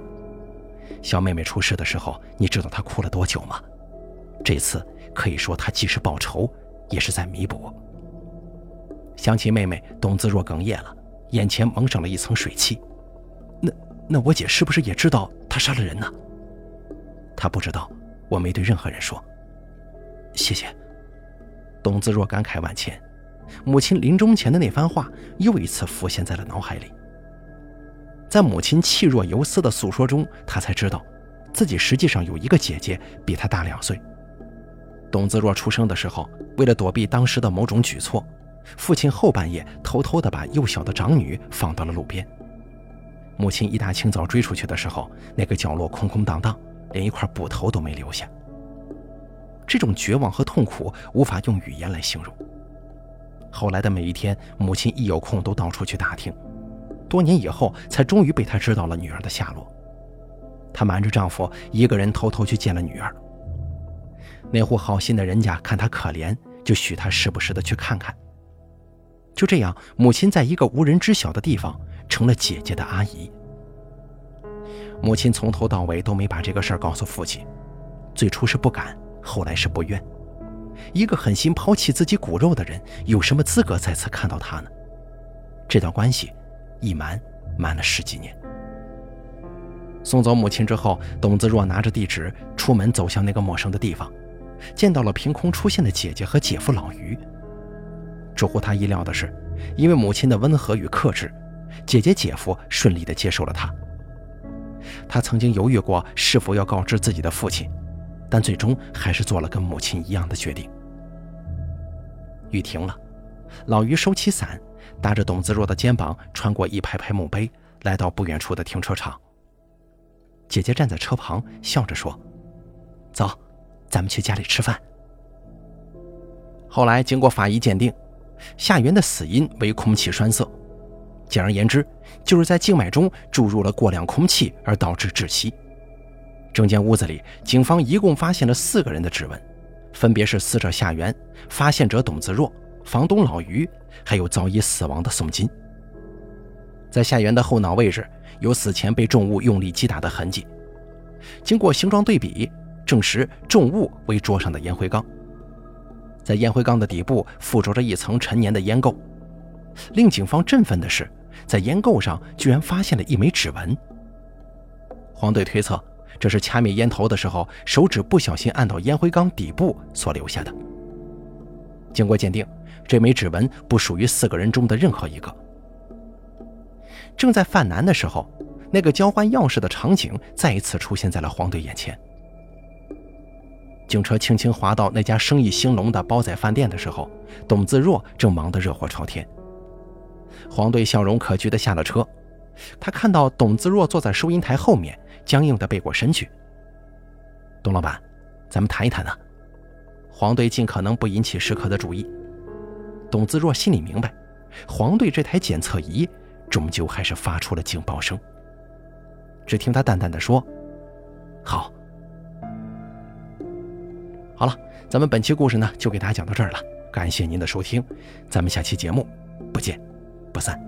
[1.00, 3.58] 小妹妹出事的时候，你知道她哭了多久吗？
[4.44, 6.52] 这次可以说她既是报仇。
[6.92, 7.72] 也是在弥补。
[9.16, 10.94] 想起妹妹，董子若哽咽了，
[11.30, 12.80] 眼前蒙上了一层水汽。
[13.60, 13.72] 那
[14.08, 16.06] 那我姐是不是也知道她杀了人呢？
[17.36, 17.90] 她不知道，
[18.28, 19.22] 我没对任何人说。
[20.34, 20.66] 谢谢。
[21.82, 23.00] 董子若感慨万千，
[23.64, 26.92] 母亲临终前的那番话又一次浮现在了脑海里。
[28.28, 31.04] 在母亲气若游丝的诉说中，她才知道，
[31.52, 34.00] 自己实际上有一个姐姐，比她大两岁。
[35.12, 38.24] 董子若出生的时候，为了躲避当时的某种举措，
[38.78, 42.26] 父亲后半夜偷偷地把幼小的长女放到了路边。
[43.36, 46.58] 母亲一大清早追出去的时候，那个角落空空荡荡，
[46.92, 48.26] 连一块布头都没留下。
[49.66, 52.34] 这种绝望和痛苦无法用语言来形容。
[53.50, 56.32] 后来的每一天，母亲一有空都到处去打听，
[57.06, 59.70] 多年以后才终于被她知道了女儿的下落。
[60.72, 63.14] 她瞒着丈夫，一个人偷偷去见了女儿。
[64.52, 68.14] 那户好心的人家看她可怜，就许她时不时的去看看。
[69.34, 71.74] 就这样，母亲在一个无人知晓的地方
[72.08, 73.32] 成了姐姐的阿姨。
[75.02, 77.44] 母亲从头到尾都没把这个事儿告诉父亲，
[78.14, 80.00] 最初是不敢，后来是不愿。
[80.92, 84.68] 一个狠心抛弃自己骨肉的人，有什么资格再次看到他呢？
[85.66, 86.30] 这段关系
[86.80, 87.20] 一瞒
[87.58, 88.36] 瞒了十几年。
[90.04, 94.12] 送走母亲之后，董子若拿着地址出门，走向那个陌生的地方，
[94.74, 97.18] 见到了凭空出现的姐姐和姐夫老于。
[98.34, 99.34] 出乎他意料的是，
[99.76, 101.32] 因为母亲的温和与克制，
[101.86, 103.72] 姐姐姐夫顺利地接受了他。
[105.08, 107.70] 他曾经犹豫过是否要告知自己的父亲，
[108.28, 110.68] 但最终还是做了跟母亲一样的决定。
[112.50, 112.96] 雨停了，
[113.66, 114.60] 老于收起伞，
[115.00, 117.50] 搭着董子若的肩膀，穿过一排排墓碑，
[117.82, 119.18] 来到不远处的停车场。
[120.48, 122.18] 姐姐站在车旁，笑着说
[123.12, 123.30] ：“走，
[123.92, 124.74] 咱们去家里吃饭。”
[126.66, 127.92] 后来经过法医鉴定，
[128.56, 130.48] 夏元的死因为空气栓塞，
[131.28, 131.86] 简而言之，
[132.24, 135.52] 就是在静脉中注入了过量空气而导致窒息。
[136.52, 139.38] 整间屋子里，警方一共发现了四个人的指纹，
[139.92, 141.14] 分别是死者夏元、
[141.50, 142.50] 发现者董子若、
[142.84, 143.68] 房东老于，
[144.04, 145.46] 还有早已死亡的宋金。
[146.90, 148.04] 在夏元的后脑位置。
[148.40, 150.44] 有死前被重物用力击打的痕迹，
[151.44, 152.50] 经过形状对比，
[152.84, 155.04] 证实重物为桌上的烟灰缸。
[156.22, 158.94] 在烟灰缸的底部附着着一层陈年的烟垢。
[159.94, 161.10] 令警方振奋的是，
[161.46, 163.76] 在烟垢上居然发现了一枚指纹。
[165.14, 165.82] 黄队推测，
[166.18, 170.54] 这是掐灭烟头的时候手指不小心按到烟灰缸底部所留下的。
[171.92, 172.46] 经过鉴定，
[172.86, 175.34] 这枚指纹不属于四个人中的任何一个。
[177.16, 178.30] 正在犯难的时候，
[178.70, 181.98] 那个交换钥匙的场景再一次出现在了黄队眼前。
[183.92, 187.10] 警车轻轻滑到那家生意兴隆的煲仔饭店的时候，
[187.46, 189.28] 董自若正忙得热火朝天。
[190.50, 192.02] 黄队笑容可掬地下了车，
[192.80, 196.26] 他看到董自若坐在收银台后面，僵硬地背过身去。
[197.62, 198.02] 董老板，
[198.48, 199.12] 咱们谈一谈呢。
[200.10, 202.08] 黄队尽可能不引起食客的注意。
[203.10, 204.10] 董自若心里明白，
[204.66, 206.08] 黄队这台检测仪。
[206.48, 208.18] 终究还是发出了警报声。
[209.46, 210.42] 只听他淡淡的说
[211.44, 211.70] ：“好，
[214.42, 216.58] 好了，咱们本期故事呢，就给大家讲到这儿了。
[216.92, 217.80] 感谢您的收听，
[218.28, 219.06] 咱们下期节目
[219.52, 219.80] 不见
[220.32, 220.60] 不散。”